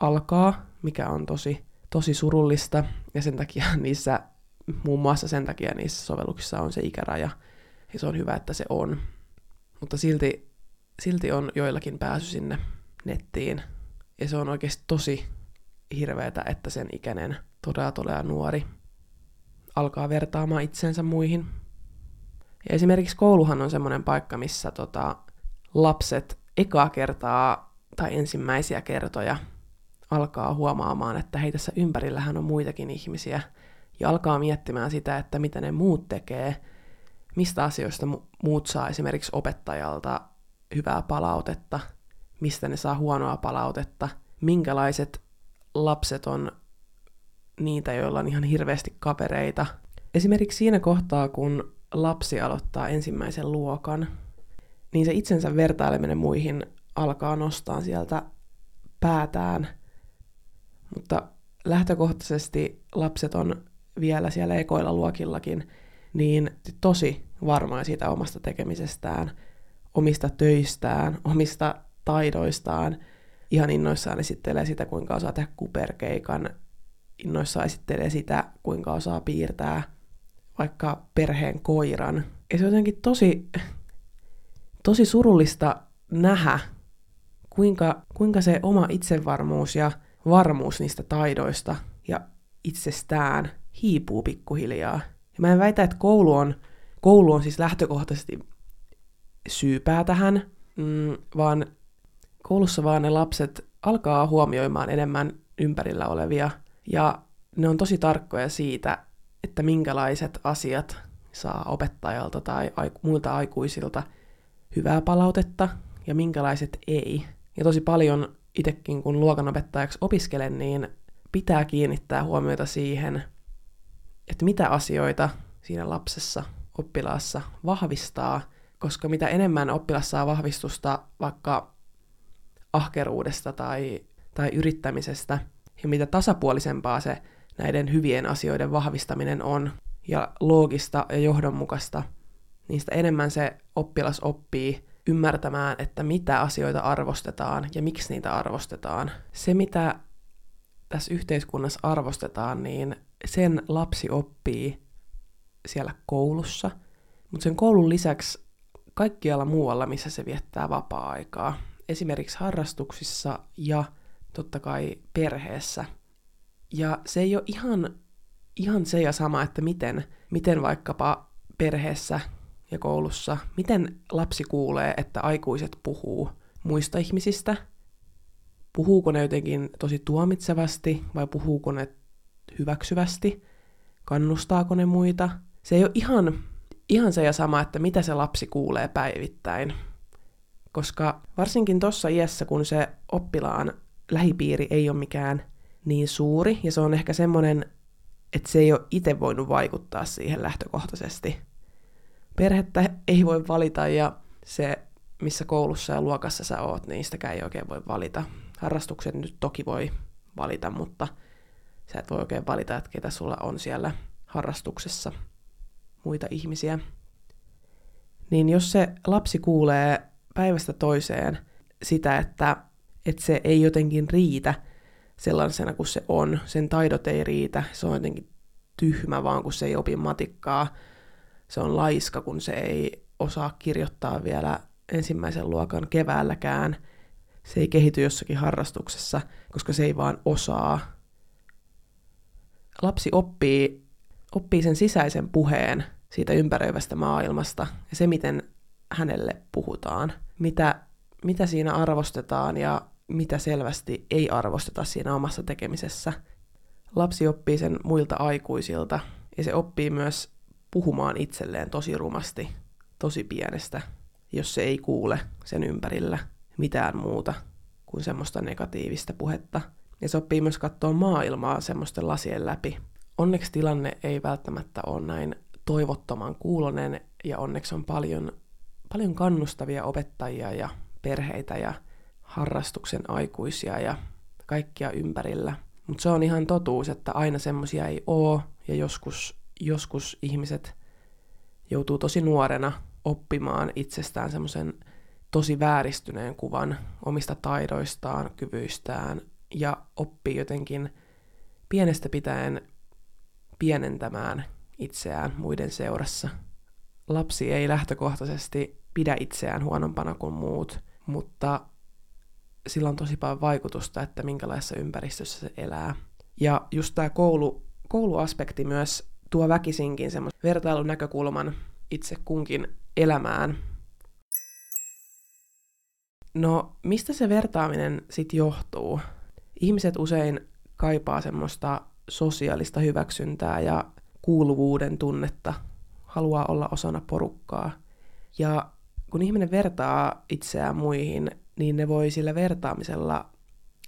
alkaa, 0.00 0.66
mikä 0.82 1.08
on 1.08 1.26
tosi, 1.26 1.64
tosi 1.90 2.14
surullista, 2.14 2.84
ja 3.14 3.22
sen 3.22 3.36
takia 3.36 3.64
niissä, 3.76 4.20
muun 4.84 5.00
muassa 5.00 5.28
sen 5.28 5.44
takia 5.44 5.74
niissä 5.74 6.06
sovelluksissa 6.06 6.60
on 6.60 6.72
se 6.72 6.80
ikäraja, 6.80 7.30
ja 7.92 7.98
se 7.98 8.06
on 8.06 8.18
hyvä, 8.18 8.34
että 8.34 8.52
se 8.52 8.64
on. 8.68 9.00
Mutta 9.80 9.96
silti, 9.96 10.50
silti 11.02 11.32
on 11.32 11.52
joillakin 11.54 11.98
pääsy 11.98 12.26
sinne 12.26 12.58
nettiin, 13.04 13.62
ja 14.20 14.28
se 14.28 14.36
on 14.36 14.48
oikeasti 14.48 14.84
tosi 14.86 15.26
hirveätä, 15.98 16.44
että 16.46 16.70
sen 16.70 16.88
ikäinen 16.92 17.36
todella 17.62 17.92
todella 17.92 18.22
nuori 18.22 18.64
alkaa 19.76 20.08
vertaamaan 20.08 20.62
itsensä 20.62 21.02
muihin. 21.02 21.46
Ja 22.68 22.74
esimerkiksi 22.74 23.16
kouluhan 23.16 23.62
on 23.62 23.70
semmoinen 23.70 24.04
paikka, 24.04 24.38
missä 24.38 24.70
tota, 24.70 25.16
lapset 25.74 26.38
ekaa 26.56 26.90
kertaa 26.90 27.74
tai 27.96 28.16
ensimmäisiä 28.16 28.80
kertoja 28.80 29.36
alkaa 30.10 30.54
huomaamaan, 30.54 31.16
että 31.16 31.38
hei 31.38 31.52
tässä 31.52 31.72
ympärillähän 31.76 32.36
on 32.36 32.44
muitakin 32.44 32.90
ihmisiä, 32.90 33.40
ja 34.00 34.08
alkaa 34.08 34.38
miettimään 34.38 34.90
sitä, 34.90 35.18
että 35.18 35.38
mitä 35.38 35.60
ne 35.60 35.72
muut 35.72 36.08
tekee, 36.08 36.56
mistä 37.36 37.64
asioista 37.64 38.06
muut 38.44 38.66
saa 38.66 38.88
esimerkiksi 38.88 39.30
opettajalta 39.32 40.20
hyvää 40.74 41.02
palautetta, 41.02 41.80
mistä 42.40 42.68
ne 42.68 42.76
saa 42.76 42.94
huonoa 42.94 43.36
palautetta, 43.36 44.08
minkälaiset 44.40 45.22
lapset 45.74 46.26
on 46.26 46.52
niitä, 47.60 47.92
joilla 47.92 48.18
on 48.18 48.28
ihan 48.28 48.44
hirveästi 48.44 48.96
kavereita. 48.98 49.66
Esimerkiksi 50.14 50.58
siinä 50.58 50.80
kohtaa, 50.80 51.28
kun 51.28 51.74
lapsi 51.94 52.40
aloittaa 52.40 52.88
ensimmäisen 52.88 53.52
luokan, 53.52 54.08
niin 54.94 55.06
se 55.06 55.12
itsensä 55.12 55.56
vertaileminen 55.56 56.18
muihin 56.18 56.66
alkaa 56.96 57.36
nostaa 57.36 57.80
sieltä 57.80 58.22
päätään. 59.00 59.68
Mutta 60.94 61.22
lähtökohtaisesti 61.64 62.84
lapset 62.94 63.34
on 63.34 63.67
vielä 64.00 64.30
siellä 64.30 64.54
ekoilla 64.54 64.92
luokillakin 64.92 65.68
niin 66.12 66.50
tosi 66.80 67.24
varmaa 67.46 67.84
siitä 67.84 68.10
omasta 68.10 68.40
tekemisestään, 68.40 69.30
omista 69.94 70.28
töistään, 70.28 71.18
omista 71.24 71.74
taidoistaan. 72.04 72.96
Ihan 73.50 73.70
innoissaan 73.70 74.20
esittelee 74.20 74.66
sitä, 74.66 74.86
kuinka 74.86 75.14
osaa 75.14 75.32
tehdä 75.32 75.48
kuperkeikan, 75.56 76.50
innoissaan 77.24 77.66
esittelee 77.66 78.10
sitä, 78.10 78.44
kuinka 78.62 78.92
osaa 78.92 79.20
piirtää 79.20 79.82
vaikka 80.58 81.02
perheen 81.14 81.60
koiran. 81.60 82.24
Ja 82.52 82.58
se 82.58 82.64
on 82.64 82.70
jotenkin 82.70 82.98
tosi 83.02 83.48
tosi 84.82 85.04
surullista 85.04 85.76
nähdä, 86.10 86.58
kuinka, 87.50 88.02
kuinka 88.14 88.40
se 88.40 88.60
oma 88.62 88.86
itsevarmuus 88.90 89.76
ja 89.76 89.92
varmuus 90.28 90.80
niistä 90.80 91.02
taidoista 91.02 91.76
ja 92.08 92.20
itsestään 92.64 93.50
hiipuu 93.82 94.22
pikkuhiljaa. 94.22 95.00
Ja 95.32 95.38
mä 95.38 95.52
en 95.52 95.58
väitä, 95.58 95.82
että 95.82 95.96
koulu 95.96 96.32
on, 96.32 96.54
koulu 97.00 97.32
on 97.32 97.42
siis 97.42 97.58
lähtökohtaisesti 97.58 98.38
syypää 99.48 100.04
tähän, 100.04 100.42
mm, 100.76 101.16
vaan 101.36 101.66
koulussa 102.42 102.84
vaan 102.84 103.02
ne 103.02 103.10
lapset 103.10 103.68
alkaa 103.82 104.26
huomioimaan 104.26 104.90
enemmän 104.90 105.32
ympärillä 105.58 106.06
olevia, 106.08 106.50
ja 106.92 107.22
ne 107.56 107.68
on 107.68 107.76
tosi 107.76 107.98
tarkkoja 107.98 108.48
siitä, 108.48 108.98
että 109.44 109.62
minkälaiset 109.62 110.40
asiat 110.44 110.96
saa 111.32 111.64
opettajalta 111.68 112.40
tai 112.40 112.72
muilta 113.02 113.34
aikuisilta– 113.34 114.02
hyvää 114.76 115.00
palautetta 115.00 115.68
ja 116.06 116.14
minkälaiset 116.14 116.78
ei. 116.86 117.24
Ja 117.56 117.64
tosi 117.64 117.80
paljon 117.80 118.36
itsekin, 118.58 119.02
kun 119.02 119.20
luokanopettajaksi 119.20 119.98
opiskelen, 120.00 120.58
niin 120.58 120.88
pitää 121.32 121.64
kiinnittää 121.64 122.24
huomiota 122.24 122.66
siihen, 122.66 123.22
että 124.30 124.44
mitä 124.44 124.68
asioita 124.68 125.28
siinä 125.62 125.88
lapsessa, 125.90 126.44
oppilaassa 126.78 127.42
vahvistaa, 127.66 128.40
koska 128.78 129.08
mitä 129.08 129.28
enemmän 129.28 129.70
oppilas 129.70 130.10
saa 130.10 130.26
vahvistusta 130.26 131.02
vaikka 131.20 131.74
ahkeruudesta 132.72 133.52
tai, 133.52 134.00
tai 134.34 134.48
yrittämisestä, 134.48 135.38
ja 135.82 135.88
mitä 135.88 136.06
tasapuolisempaa 136.06 137.00
se 137.00 137.22
näiden 137.58 137.92
hyvien 137.92 138.26
asioiden 138.26 138.72
vahvistaminen 138.72 139.42
on, 139.42 139.72
ja 140.08 140.32
loogista 140.40 141.06
ja 141.08 141.18
johdonmukaista, 141.18 142.02
niistä 142.68 142.94
enemmän 142.94 143.30
se 143.30 143.58
oppilas 143.76 144.20
oppii 144.20 144.88
ymmärtämään, 145.06 145.76
että 145.78 146.02
mitä 146.02 146.40
asioita 146.40 146.80
arvostetaan 146.80 147.68
ja 147.74 147.82
miksi 147.82 148.12
niitä 148.12 148.32
arvostetaan. 148.32 149.10
Se, 149.32 149.54
mitä 149.54 149.98
tässä 150.88 151.14
yhteiskunnassa 151.14 151.80
arvostetaan, 151.82 152.62
niin 152.62 152.96
sen 153.24 153.62
lapsi 153.68 154.10
oppii 154.10 154.82
siellä 155.68 155.94
koulussa, 156.06 156.70
mutta 157.30 157.44
sen 157.44 157.56
koulun 157.56 157.88
lisäksi 157.88 158.48
kaikkialla 158.94 159.44
muualla, 159.44 159.86
missä 159.86 160.10
se 160.10 160.24
viettää 160.24 160.68
vapaa-aikaa. 160.68 161.56
Esimerkiksi 161.88 162.38
harrastuksissa 162.38 163.38
ja 163.56 163.84
totta 164.32 164.60
kai 164.60 164.98
perheessä. 165.14 165.84
Ja 166.72 166.98
se 167.06 167.20
ei 167.20 167.36
ole 167.36 167.44
ihan, 167.46 167.94
ihan 168.56 168.86
se 168.86 169.02
ja 169.02 169.12
sama, 169.12 169.42
että 169.42 169.62
miten, 169.62 170.04
miten 170.30 170.62
vaikkapa 170.62 171.30
perheessä 171.58 172.20
ja 172.70 172.78
koulussa, 172.78 173.36
miten 173.56 174.00
lapsi 174.12 174.44
kuulee, 174.44 174.94
että 174.96 175.20
aikuiset 175.20 175.78
puhuu 175.82 176.30
muista 176.64 176.98
ihmisistä. 176.98 177.56
Puhuuko 178.72 179.12
ne 179.12 179.22
jotenkin 179.22 179.70
tosi 179.78 179.98
tuomitsevasti 179.98 181.04
vai 181.14 181.26
puhuuko 181.26 181.72
ne 181.72 181.88
hyväksyvästi? 182.58 183.42
Kannustaako 184.04 184.74
ne 184.74 184.86
muita? 184.86 185.30
Se 185.62 185.76
ei 185.76 185.84
ole 185.84 185.90
ihan, 185.94 186.38
ihan 186.88 187.12
se 187.12 187.24
ja 187.24 187.32
sama, 187.32 187.60
että 187.60 187.78
mitä 187.78 188.02
se 188.02 188.14
lapsi 188.14 188.46
kuulee 188.46 188.88
päivittäin. 188.88 189.74
Koska 190.72 191.20
varsinkin 191.36 191.80
tuossa 191.80 192.08
iässä, 192.08 192.44
kun 192.44 192.64
se 192.64 192.88
oppilaan 193.12 193.72
lähipiiri 194.10 194.66
ei 194.70 194.90
ole 194.90 194.98
mikään 194.98 195.42
niin 195.84 196.08
suuri, 196.08 196.60
ja 196.62 196.72
se 196.72 196.80
on 196.80 196.94
ehkä 196.94 197.12
semmoinen, 197.12 197.64
että 198.32 198.52
se 198.52 198.58
ei 198.58 198.72
ole 198.72 198.80
itse 198.90 199.20
voinut 199.20 199.48
vaikuttaa 199.48 200.04
siihen 200.04 200.42
lähtökohtaisesti. 200.42 201.38
Perhettä 202.36 202.90
ei 203.08 203.26
voi 203.26 203.48
valita, 203.48 203.88
ja 203.88 204.16
se, 204.44 204.78
missä 205.22 205.44
koulussa 205.44 205.92
ja 205.92 206.00
luokassa 206.00 206.44
sä 206.44 206.62
oot, 206.62 206.86
niin 206.86 207.04
sitäkään 207.04 207.34
ei 207.34 207.42
oikein 207.42 207.68
voi 207.68 207.82
valita. 207.88 208.24
Harrastukset 208.58 209.14
nyt 209.14 209.36
toki 209.40 209.66
voi 209.66 209.90
valita, 210.36 210.70
mutta 210.70 211.08
sä 211.92 211.98
et 211.98 212.10
voi 212.10 212.18
oikein 212.18 212.46
valita, 212.46 212.76
että 212.76 212.90
ketä 212.90 213.10
sulla 213.10 213.36
on 213.42 213.58
siellä 213.58 213.92
harrastuksessa 214.24 215.12
muita 216.04 216.26
ihmisiä. 216.30 216.78
Niin 218.30 218.48
jos 218.48 218.72
se 218.72 218.88
lapsi 219.06 219.38
kuulee 219.38 220.02
päivästä 220.34 220.72
toiseen 220.72 221.38
sitä, 221.82 222.18
että, 222.18 222.56
että 223.06 223.22
se 223.22 223.40
ei 223.44 223.62
jotenkin 223.62 224.10
riitä 224.10 224.54
sellaisena 225.18 225.72
kuin 225.72 225.86
se 225.86 226.04
on, 226.08 226.40
sen 226.44 226.68
taidot 226.68 227.06
ei 227.06 227.24
riitä, 227.24 227.62
se 227.72 227.86
on 227.86 227.94
jotenkin 227.94 228.28
tyhmä 228.76 229.22
vaan, 229.22 229.42
kun 229.42 229.52
se 229.52 229.66
ei 229.66 229.76
opi 229.76 229.96
matikkaa, 229.96 230.74
se 231.48 231.60
on 231.60 231.76
laiska, 231.76 232.20
kun 232.20 232.40
se 232.40 232.52
ei 232.52 233.06
osaa 233.18 233.56
kirjoittaa 233.58 234.24
vielä 234.24 234.60
ensimmäisen 234.92 235.50
luokan 235.50 235.88
keväälläkään, 235.88 236.76
se 237.44 237.60
ei 237.60 237.68
kehity 237.68 238.02
jossakin 238.02 238.36
harrastuksessa, 238.36 239.20
koska 239.52 239.72
se 239.72 239.84
ei 239.84 239.96
vaan 239.96 240.18
osaa. 240.24 240.97
Lapsi 242.82 243.10
oppii, 243.12 243.86
oppii 244.34 244.62
sen 244.62 244.76
sisäisen 244.76 245.28
puheen 245.28 245.84
siitä 246.10 246.32
ympäröivästä 246.32 246.96
maailmasta 246.96 247.66
ja 247.90 247.96
se, 247.96 248.06
miten 248.06 248.42
hänelle 248.92 249.36
puhutaan, 249.52 250.12
mitä, 250.38 250.80
mitä 251.24 251.46
siinä 251.46 251.72
arvostetaan 251.74 252.56
ja 252.56 252.82
mitä 253.08 253.38
selvästi 253.38 254.06
ei 254.10 254.30
arvosteta 254.30 254.84
siinä 254.84 255.14
omassa 255.14 255.42
tekemisessä. 255.42 256.12
Lapsi 256.96 257.28
oppii 257.28 257.58
sen 257.58 257.78
muilta 257.84 258.16
aikuisilta 258.18 259.00
ja 259.36 259.44
se 259.44 259.54
oppii 259.54 259.90
myös 259.90 260.30
puhumaan 260.70 261.16
itselleen 261.16 261.70
tosi 261.70 261.98
rumasti, 261.98 262.48
tosi 262.98 263.24
pienestä, 263.24 263.80
jos 264.32 264.54
se 264.54 264.62
ei 264.62 264.78
kuule 264.78 265.20
sen 265.44 265.64
ympärillä 265.64 266.18
mitään 266.56 266.96
muuta 266.96 267.34
kuin 267.86 268.04
semmoista 268.04 268.40
negatiivista 268.40 269.12
puhetta. 269.12 269.60
Se 270.06 270.16
oppii 270.16 270.40
myös 270.40 270.58
katsoa 270.58 270.92
maailmaa 270.92 271.60
semmoisten 271.60 272.08
lasien 272.08 272.46
läpi. 272.46 272.78
Onneksi 273.18 273.52
tilanne 273.52 273.98
ei 274.02 274.22
välttämättä 274.22 274.80
ole 274.86 275.06
näin 275.06 275.34
toivottoman 275.64 276.34
kuulonen 276.34 277.00
ja 277.24 277.38
onneksi 277.38 277.74
on 277.74 277.84
paljon 277.84 278.32
paljon 278.92 279.14
kannustavia 279.14 279.84
opettajia 279.84 280.52
ja 280.52 280.68
perheitä 281.02 281.54
ja 281.54 281.74
harrastuksen 282.22 283.02
aikuisia 283.08 283.80
ja 283.80 283.96
kaikkia 284.46 284.90
ympärillä. 284.90 285.54
Mutta 285.86 286.02
se 286.02 286.08
on 286.08 286.22
ihan 286.22 286.46
totuus, 286.46 286.88
että 286.88 287.12
aina 287.12 287.38
semmoisia 287.38 287.86
ei 287.86 288.02
oo 288.06 288.42
ja 288.68 288.74
joskus, 288.74 289.36
joskus 289.60 290.18
ihmiset 290.22 290.74
joutuu 291.70 291.98
tosi 291.98 292.20
nuorena 292.20 292.72
oppimaan 293.04 293.72
itsestään 293.76 294.30
semmoisen 294.30 294.74
tosi 295.30 295.58
vääristyneen 295.58 296.34
kuvan 296.34 296.78
omista 297.04 297.34
taidoistaan, 297.34 298.30
kyvyistään 298.36 299.20
ja 299.54 299.76
oppii 299.96 300.36
jotenkin 300.36 300.94
pienestä 301.68 302.08
pitäen 302.08 302.68
pienentämään 303.58 304.44
itseään 304.78 305.34
muiden 305.36 305.70
seurassa. 305.70 306.28
Lapsi 307.08 307.52
ei 307.52 307.68
lähtökohtaisesti 307.68 308.82
pidä 308.94 309.16
itseään 309.20 309.64
huonompana 309.64 310.14
kuin 310.14 310.34
muut, 310.34 310.80
mutta 311.06 311.66
sillä 312.66 312.88
on 312.88 312.96
tosi 312.96 313.16
paljon 313.16 313.40
vaikutusta, 313.40 314.02
että 314.02 314.22
minkälaisessa 314.22 314.76
ympäristössä 314.76 315.40
se 315.40 315.52
elää. 315.56 315.94
Ja 316.40 316.66
just 316.72 316.94
tämä 316.94 317.10
koulu, 317.10 317.66
kouluaspekti 317.88 318.64
myös 318.64 319.08
tuo 319.30 319.48
väkisinkin 319.48 320.10
semmoisen 320.10 320.40
vertailun 320.42 320.86
näkökulman 320.86 321.54
itse 321.90 322.16
kunkin 322.24 322.68
elämään. 322.96 323.58
No, 326.34 326.76
mistä 326.82 327.12
se 327.12 327.28
vertaaminen 327.28 328.02
sitten 328.10 328.36
johtuu? 328.36 329.00
Ihmiset 329.60 329.96
usein 329.96 330.40
kaipaa 330.76 331.20
semmoista 331.20 331.80
sosiaalista 332.08 332.80
hyväksyntää 332.80 333.60
ja 333.60 333.84
kuuluvuuden 334.22 334.98
tunnetta, 334.98 335.54
haluaa 336.04 336.44
olla 336.48 336.68
osana 336.72 337.02
porukkaa. 337.06 337.70
Ja 338.38 338.70
kun 339.10 339.22
ihminen 339.22 339.50
vertaa 339.50 340.24
itseään 340.28 340.76
muihin, 340.76 341.30
niin 341.58 341.76
ne 341.76 341.88
voi 341.88 342.10
sillä 342.10 342.34
vertaamisella 342.34 343.30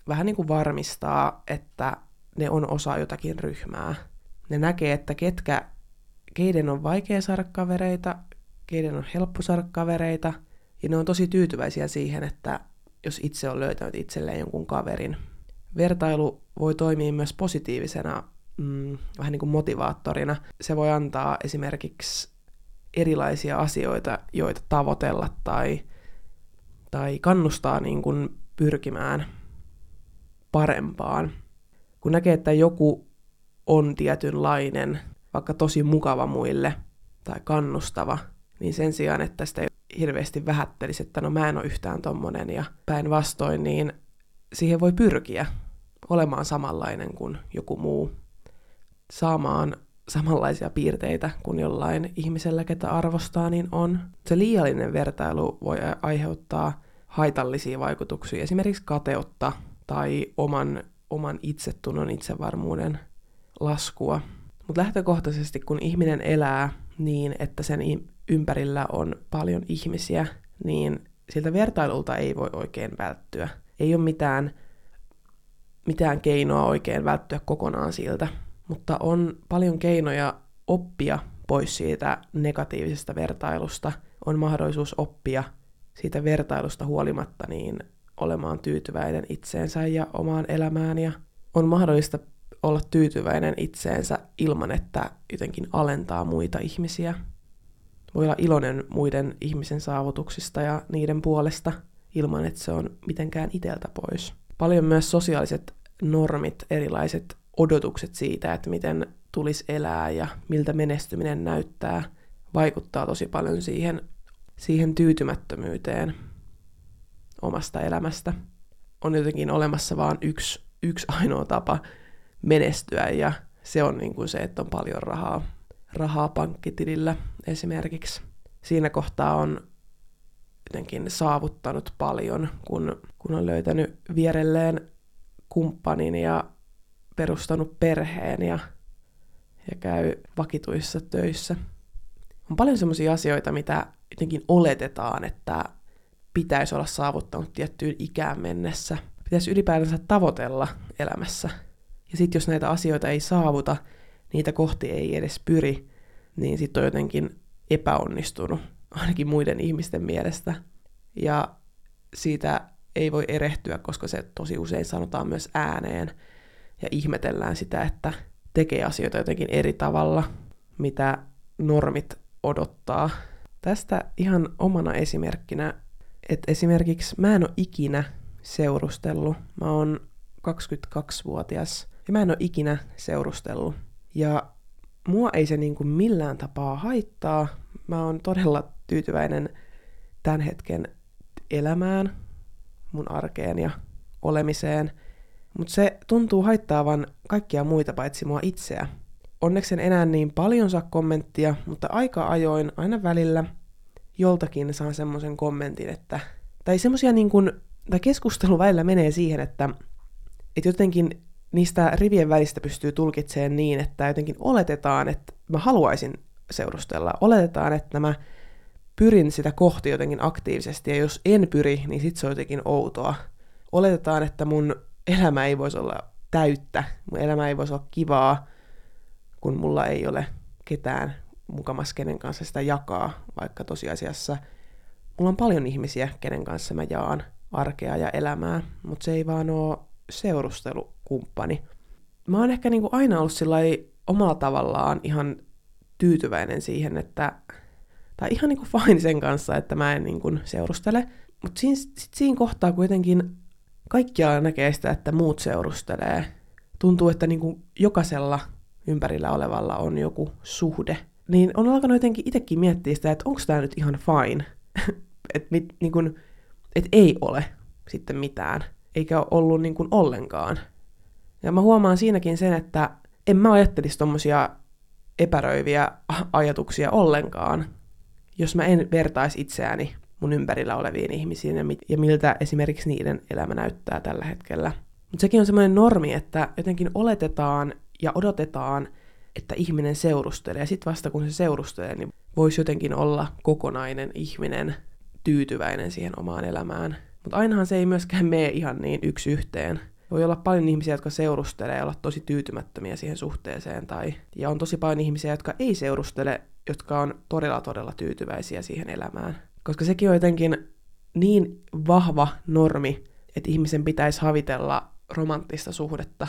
vähän 0.08 0.26
niin 0.26 0.36
kuin 0.36 0.48
varmistaa, 0.48 1.42
että 1.46 1.96
ne 2.36 2.50
on 2.50 2.70
osa 2.70 2.98
jotakin 2.98 3.38
ryhmää. 3.38 3.94
Ne 4.48 4.58
näkee, 4.58 4.92
että 4.92 5.14
ketkä, 5.14 5.62
keiden 6.34 6.68
on 6.68 6.82
vaikea 6.82 7.22
saada 7.22 7.44
kavereita, 7.44 8.16
keiden 8.66 8.96
on 8.96 9.04
helppo 9.14 9.42
saada 9.42 9.64
kavereita, 9.72 10.32
ja 10.82 10.88
ne 10.88 10.96
on 10.96 11.04
tosi 11.04 11.28
tyytyväisiä 11.28 11.88
siihen, 11.88 12.22
että 12.22 12.60
jos 13.04 13.20
itse 13.22 13.50
on 13.50 13.60
löytänyt 13.60 13.94
itselleen 13.94 14.38
jonkun 14.38 14.66
kaverin. 14.66 15.16
Vertailu 15.76 16.42
voi 16.58 16.74
toimia 16.74 17.12
myös 17.12 17.32
positiivisena, 17.32 18.22
mm, 18.56 18.98
vähän 19.18 19.32
niin 19.32 19.40
kuin 19.40 19.50
motivaattorina. 19.50 20.36
Se 20.60 20.76
voi 20.76 20.90
antaa 20.90 21.36
esimerkiksi 21.44 22.28
erilaisia 22.96 23.58
asioita, 23.58 24.18
joita 24.32 24.60
tavoitella 24.68 25.28
tai, 25.44 25.80
tai 26.90 27.18
kannustaa 27.18 27.80
niin 27.80 28.02
kuin 28.02 28.38
pyrkimään 28.56 29.26
parempaan. 30.52 31.30
Kun 32.00 32.12
näkee, 32.12 32.32
että 32.32 32.52
joku 32.52 33.08
on 33.66 33.94
tietynlainen, 33.94 35.00
vaikka 35.34 35.54
tosi 35.54 35.82
mukava 35.82 36.26
muille 36.26 36.74
tai 37.24 37.40
kannustava, 37.44 38.18
niin 38.60 38.74
sen 38.74 38.92
sijaan, 38.92 39.20
että 39.20 39.46
sitä 39.46 39.66
hirveästi 39.98 40.46
vähättelisi, 40.46 41.02
että 41.02 41.20
no 41.20 41.30
mä 41.30 41.48
en 41.48 41.56
ole 41.56 41.66
yhtään 41.66 42.02
tommonen 42.02 42.50
ja 42.50 42.64
päinvastoin, 42.86 43.62
niin 43.62 43.92
siihen 44.52 44.80
voi 44.80 44.92
pyrkiä 44.92 45.46
olemaan 46.08 46.44
samanlainen 46.44 47.14
kuin 47.14 47.38
joku 47.54 47.76
muu, 47.76 48.12
saamaan 49.12 49.76
samanlaisia 50.08 50.70
piirteitä 50.70 51.30
kuin 51.42 51.58
jollain 51.58 52.12
ihmisellä, 52.16 52.64
ketä 52.64 52.90
arvostaa, 52.90 53.50
niin 53.50 53.68
on. 53.72 53.98
Se 54.26 54.38
liiallinen 54.38 54.92
vertailu 54.92 55.58
voi 55.64 55.78
aiheuttaa 56.02 56.82
haitallisia 57.06 57.78
vaikutuksia, 57.78 58.42
esimerkiksi 58.42 58.82
kateutta 58.84 59.52
tai 59.86 60.26
oman, 60.36 60.82
oman 61.10 61.38
itsetunnon 61.42 62.10
itsevarmuuden 62.10 62.98
laskua. 63.60 64.20
Mutta 64.66 64.82
lähtökohtaisesti, 64.82 65.60
kun 65.60 65.78
ihminen 65.82 66.20
elää 66.20 66.72
niin, 66.98 67.34
että 67.38 67.62
sen 67.62 67.80
ympärillä 68.28 68.86
on 68.92 69.14
paljon 69.30 69.62
ihmisiä, 69.68 70.26
niin 70.64 71.04
siltä 71.30 71.52
vertailulta 71.52 72.16
ei 72.16 72.36
voi 72.36 72.50
oikein 72.52 72.90
välttyä. 72.98 73.48
Ei 73.80 73.94
ole 73.94 74.02
mitään, 74.02 74.54
mitään 75.86 76.20
keinoa 76.20 76.64
oikein 76.64 77.04
välttyä 77.04 77.40
kokonaan 77.44 77.92
siltä 77.92 78.28
mutta 78.70 78.96
on 79.00 79.38
paljon 79.48 79.78
keinoja 79.78 80.34
oppia 80.66 81.18
pois 81.46 81.76
siitä 81.76 82.18
negatiivisesta 82.32 83.14
vertailusta. 83.14 83.92
On 84.26 84.38
mahdollisuus 84.38 84.94
oppia 84.98 85.44
siitä 85.94 86.24
vertailusta 86.24 86.86
huolimatta 86.86 87.44
niin 87.48 87.78
olemaan 88.16 88.58
tyytyväinen 88.58 89.26
itseensä 89.28 89.86
ja 89.86 90.06
omaan 90.12 90.44
elämään 90.48 90.98
ja 90.98 91.12
on 91.54 91.68
mahdollista 91.68 92.18
olla 92.62 92.80
tyytyväinen 92.90 93.54
itseensä 93.56 94.18
ilman, 94.38 94.70
että 94.70 95.10
jotenkin 95.32 95.66
alentaa 95.72 96.24
muita 96.24 96.58
ihmisiä. 96.58 97.14
Voi 98.14 98.24
olla 98.24 98.34
iloinen 98.38 98.84
muiden 98.88 99.36
ihmisen 99.40 99.80
saavutuksista 99.80 100.62
ja 100.62 100.82
niiden 100.92 101.22
puolesta 101.22 101.72
ilman, 102.14 102.44
että 102.44 102.60
se 102.60 102.72
on 102.72 102.90
mitenkään 103.06 103.50
iteltä 103.52 103.88
pois. 103.94 104.34
Paljon 104.58 104.84
myös 104.84 105.10
sosiaaliset 105.10 105.74
normit, 106.02 106.66
erilaiset 106.70 107.36
odotukset 107.56 108.14
siitä, 108.14 108.54
että 108.54 108.70
miten 108.70 109.06
tulisi 109.32 109.64
elää 109.68 110.10
ja 110.10 110.26
miltä 110.48 110.72
menestyminen 110.72 111.44
näyttää, 111.44 112.02
vaikuttaa 112.54 113.06
tosi 113.06 113.26
paljon 113.26 113.62
siihen, 113.62 114.02
siihen 114.56 114.94
tyytymättömyyteen 114.94 116.14
omasta 117.42 117.80
elämästä. 117.80 118.32
On 119.04 119.14
jotenkin 119.14 119.50
olemassa 119.50 119.96
vain 119.96 120.18
yksi, 120.20 120.60
yksi 120.82 121.06
ainoa 121.08 121.44
tapa 121.44 121.78
menestyä 122.42 123.08
ja 123.08 123.32
se 123.62 123.82
on 123.82 123.98
niin 123.98 124.14
kuin 124.14 124.28
se, 124.28 124.38
että 124.38 124.62
on 124.62 124.70
paljon 124.70 125.02
rahaa, 125.02 125.42
rahaa 125.92 126.28
pankkitilillä 126.28 127.16
esimerkiksi. 127.46 128.20
Siinä 128.62 128.90
kohtaa 128.90 129.34
on 129.36 129.69
jotenkin 130.70 131.10
saavuttanut 131.10 131.94
paljon, 131.98 132.48
kun, 132.66 133.02
kun 133.18 133.34
on 133.34 133.46
löytänyt 133.46 134.00
vierelleen 134.14 134.80
kumppanin 135.48 136.14
ja 136.14 136.44
perustanut 137.16 137.80
perheen 137.80 138.42
ja, 138.42 138.58
ja 139.70 139.76
käy 139.80 140.14
vakituissa 140.36 141.00
töissä. 141.00 141.56
On 142.50 142.56
paljon 142.56 142.78
sellaisia 142.78 143.12
asioita, 143.12 143.52
mitä 143.52 143.86
jotenkin 144.10 144.42
oletetaan, 144.48 145.24
että 145.24 145.64
pitäisi 146.34 146.74
olla 146.74 146.86
saavuttanut 146.86 147.52
tiettyyn 147.52 147.94
ikään 147.98 148.40
mennessä. 148.40 148.98
Pitäisi 149.24 149.50
ylipäätänsä 149.50 149.98
tavoitella 150.08 150.68
elämässä. 150.98 151.50
Ja 152.10 152.16
sitten 152.16 152.38
jos 152.38 152.48
näitä 152.48 152.70
asioita 152.70 153.08
ei 153.08 153.20
saavuta, 153.20 153.76
niitä 154.32 154.52
kohti 154.52 154.90
ei 154.90 155.16
edes 155.16 155.40
pyri, 155.44 155.88
niin 156.36 156.58
sitten 156.58 156.80
on 156.80 156.84
jotenkin 156.84 157.40
epäonnistunut, 157.70 158.60
ainakin 158.90 159.28
muiden 159.28 159.60
ihmisten 159.60 160.02
mielestä. 160.02 160.54
Ja 161.16 161.54
siitä 162.14 162.60
ei 162.96 163.12
voi 163.12 163.24
erehtyä, 163.28 163.78
koska 163.78 164.08
se 164.08 164.30
tosi 164.34 164.58
usein 164.58 164.84
sanotaan 164.84 165.28
myös 165.28 165.48
ääneen 165.54 166.10
ja 166.82 166.88
ihmetellään 166.90 167.56
sitä, 167.56 167.82
että 167.82 168.12
tekee 168.54 168.84
asioita 168.84 169.18
jotenkin 169.18 169.50
eri 169.50 169.72
tavalla, 169.72 170.24
mitä 170.78 171.18
normit 171.58 172.18
odottaa. 172.42 173.10
Tästä 173.62 174.04
ihan 174.16 174.48
omana 174.58 174.94
esimerkkinä, 174.94 175.74
että 176.28 176.52
esimerkiksi 176.52 177.14
mä 177.18 177.34
en 177.34 177.44
ole 177.44 177.54
ikinä 177.56 178.04
seurustellut. 178.42 179.36
Mä 179.60 179.70
oon 179.70 180.00
22-vuotias 180.48 181.88
ja 182.08 182.12
mä 182.12 182.22
en 182.22 182.30
ole 182.30 182.36
ikinä 182.40 182.78
seurustellut. 182.96 183.74
Ja 184.14 184.50
mua 185.08 185.30
ei 185.32 185.46
se 185.46 185.56
niin 185.56 185.74
kuin 185.74 185.88
millään 185.88 186.38
tapaa 186.38 186.76
haittaa. 186.76 187.48
Mä 187.86 188.04
oon 188.04 188.20
todella 188.20 188.72
tyytyväinen 188.90 189.48
tämän 190.22 190.40
hetken 190.40 190.88
elämään, 191.50 192.16
mun 192.92 193.10
arkeen 193.10 193.58
ja 193.58 193.70
olemiseen. 194.22 194.90
Mutta 195.58 195.72
se 195.72 195.98
tuntuu 196.06 196.42
haittaavan 196.42 197.06
kaikkia 197.28 197.64
muita 197.64 197.92
paitsi 197.92 198.24
mua 198.24 198.40
itseä. 198.42 198.86
Onneksi 199.40 199.74
en 199.74 199.80
enää 199.80 200.04
niin 200.04 200.32
paljon 200.32 200.70
saa 200.70 200.86
kommenttia, 200.90 201.54
mutta 201.66 201.88
aika 201.90 202.28
ajoin 202.28 202.72
aina 202.76 203.02
välillä 203.02 203.44
joltakin 204.18 204.74
saan 204.74 204.94
semmoisen 204.94 205.36
kommentin, 205.36 205.88
että... 205.88 206.20
Tai 206.64 206.78
semmosia 206.78 207.12
niin 207.12 207.30
kuin... 207.30 207.52
Tai 207.90 208.00
keskustelu 208.00 208.58
välillä 208.58 208.84
menee 208.84 209.10
siihen, 209.10 209.40
että, 209.40 209.68
että 210.56 210.68
jotenkin 210.68 211.22
niistä 211.52 211.90
rivien 211.94 212.28
välistä 212.28 212.60
pystyy 212.60 212.92
tulkitsemaan 212.92 213.56
niin, 213.56 213.80
että 213.80 214.08
jotenkin 214.08 214.36
oletetaan, 214.38 215.08
että 215.08 215.32
mä 215.48 215.58
haluaisin 215.58 216.12
seurustella. 216.50 217.12
Oletetaan, 217.20 217.72
että 217.72 218.00
mä 218.00 218.14
pyrin 218.96 219.32
sitä 219.32 219.52
kohti 219.52 219.90
jotenkin 219.90 220.24
aktiivisesti, 220.24 220.90
ja 220.90 220.96
jos 220.96 221.20
en 221.24 221.48
pyri, 221.48 221.84
niin 221.86 222.00
sit 222.00 222.16
se 222.16 222.26
on 222.26 222.30
jotenkin 222.30 222.62
outoa. 222.64 223.14
Oletetaan, 223.72 224.22
että 224.22 224.44
mun 224.44 224.74
elämä 225.06 225.46
ei 225.46 225.58
voisi 225.58 225.78
olla 225.78 225.98
täyttä, 226.30 226.84
mun 227.10 227.20
elämä 227.20 227.48
ei 227.48 227.56
voisi 227.56 227.72
olla 227.72 227.86
kivaa, 227.90 228.46
kun 229.40 229.56
mulla 229.56 229.86
ei 229.86 230.06
ole 230.06 230.26
ketään 230.64 231.14
mukamas, 231.46 231.94
kenen 231.94 232.18
kanssa 232.18 232.44
sitä 232.44 232.60
jakaa, 232.60 233.24
vaikka 233.40 233.64
tosiasiassa 233.64 234.36
mulla 235.20 235.30
on 235.30 235.36
paljon 235.36 235.66
ihmisiä, 235.66 236.08
kenen 236.20 236.44
kanssa 236.44 236.74
mä 236.74 236.84
jaan 236.90 237.22
arkea 237.52 237.96
ja 237.96 238.10
elämää, 238.10 238.62
mutta 238.82 239.04
se 239.04 239.12
ei 239.12 239.26
vaan 239.26 239.50
ole 239.50 239.78
seurustelukumppani. 240.10 241.62
Mä 242.26 242.38
oon 242.38 242.50
ehkä 242.50 242.70
niinku 242.70 242.88
aina 242.92 243.18
ollut 243.18 243.32
omalla 244.06 244.34
tavallaan 244.34 245.00
ihan 245.02 245.36
tyytyväinen 245.98 246.62
siihen, 246.62 246.96
että 246.96 247.32
tai 248.20 248.28
ihan 248.30 248.48
niinku 248.48 248.66
fine 248.78 249.00
sen 249.00 249.20
kanssa, 249.20 249.56
että 249.56 249.74
mä 249.74 249.92
en 249.92 250.04
niinku 250.04 250.32
seurustele. 250.44 251.08
Mutta 251.42 251.60
siinä, 251.60 251.76
sit 251.76 252.14
siinä 252.14 252.36
kohtaa 252.36 252.72
kuitenkin 252.72 253.36
kaikkia 253.88 254.40
näkee 254.40 254.72
sitä, 254.72 254.90
että 254.90 255.12
muut 255.12 255.38
seurustelee. 255.38 256.24
Tuntuu, 256.78 257.08
että 257.08 257.26
niinku 257.26 257.58
jokaisella 257.78 258.40
ympärillä 258.86 259.32
olevalla 259.32 259.76
on 259.76 259.98
joku 259.98 260.32
suhde. 260.42 260.96
Niin 261.28 261.50
on 261.56 261.68
alkanut 261.68 261.94
jotenkin 261.94 262.28
itsekin 262.28 262.58
miettiä 262.58 262.94
sitä, 262.94 263.10
että 263.10 263.22
onko 263.28 263.40
tämä 263.46 263.60
nyt 263.60 263.74
ihan 263.76 263.98
fine. 263.98 264.44
että 265.34 265.48
niinku, 265.80 265.98
et 266.76 266.88
ei 266.92 267.16
ole 267.20 267.44
sitten 267.88 268.16
mitään. 268.16 268.64
Eikä 268.94 269.18
ole 269.18 269.26
ollut 269.30 269.60
niinku 269.60 269.88
ollenkaan. 269.90 270.58
Ja 271.42 271.52
mä 271.52 271.60
huomaan 271.60 271.96
siinäkin 271.96 272.38
sen, 272.38 272.52
että 272.52 272.90
en 273.26 273.36
mä 273.36 273.52
ajattelisi 273.52 273.98
tommosia 273.98 274.50
epäröiviä 275.18 275.92
ajatuksia 276.32 276.90
ollenkaan, 276.90 277.64
jos 278.40 278.54
mä 278.54 278.64
en 278.64 278.90
vertaisi 278.90 279.40
itseäni 279.40 279.94
mun 280.20 280.32
ympärillä 280.32 280.76
oleviin 280.76 281.12
ihmisiin 281.12 281.56
ja, 281.56 281.64
mit- 281.64 281.78
ja 281.88 281.98
miltä 281.98 282.36
esimerkiksi 282.40 282.88
niiden 282.88 283.22
elämä 283.30 283.54
näyttää 283.54 284.00
tällä 284.00 284.24
hetkellä. 284.24 284.72
Mutta 285.10 285.20
sekin 285.20 285.40
on 285.40 285.46
semmoinen 285.46 285.74
normi, 285.74 286.12
että 286.12 286.48
jotenkin 286.56 286.90
oletetaan 286.94 287.74
ja 288.02 288.12
odotetaan, 288.14 288.88
että 289.36 289.54
ihminen 289.58 289.96
seurustelee. 289.96 290.62
Ja 290.62 290.66
sitten 290.66 290.90
vasta 290.90 291.10
kun 291.10 291.24
se 291.24 291.32
seurustelee, 291.32 291.94
niin 291.94 292.12
voisi 292.36 292.60
jotenkin 292.60 292.94
olla 292.94 293.26
kokonainen 293.42 294.10
ihminen 294.14 294.74
tyytyväinen 295.24 295.90
siihen 295.90 296.12
omaan 296.16 296.44
elämään. 296.44 296.96
Mutta 297.22 297.36
ainahan 297.36 297.66
se 297.66 297.76
ei 297.76 297.86
myöskään 297.86 298.26
mene 298.26 298.48
ihan 298.48 298.78
niin 298.78 299.00
yksi 299.02 299.32
yhteen. 299.32 299.80
Voi 300.10 300.24
olla 300.24 300.36
paljon 300.36 300.68
ihmisiä, 300.68 300.94
jotka 300.94 301.10
seurustelee 301.10 301.76
ja 301.76 301.82
olla 301.82 301.94
tosi 302.02 302.20
tyytymättömiä 302.26 302.96
siihen 302.96 303.16
suhteeseen. 303.16 303.86
Tai, 303.86 304.14
ja 304.36 304.50
on 304.50 304.58
tosi 304.58 304.76
paljon 304.76 305.00
ihmisiä, 305.00 305.30
jotka 305.30 305.54
ei 305.58 305.74
seurustele 305.74 306.40
jotka 306.70 307.00
on 307.00 307.14
todella 307.28 307.60
todella 307.60 307.92
tyytyväisiä 307.96 308.62
siihen 308.62 308.90
elämään. 308.90 309.42
Koska 309.62 309.84
sekin 309.84 310.08
on 310.08 310.14
jotenkin 310.14 310.68
niin 311.14 311.62
vahva 311.86 312.28
normi, 312.46 313.04
että 313.36 313.50
ihmisen 313.50 313.84
pitäisi 313.84 314.20
havitella 314.20 314.88
romanttista 315.16 315.72
suhdetta, 315.72 316.28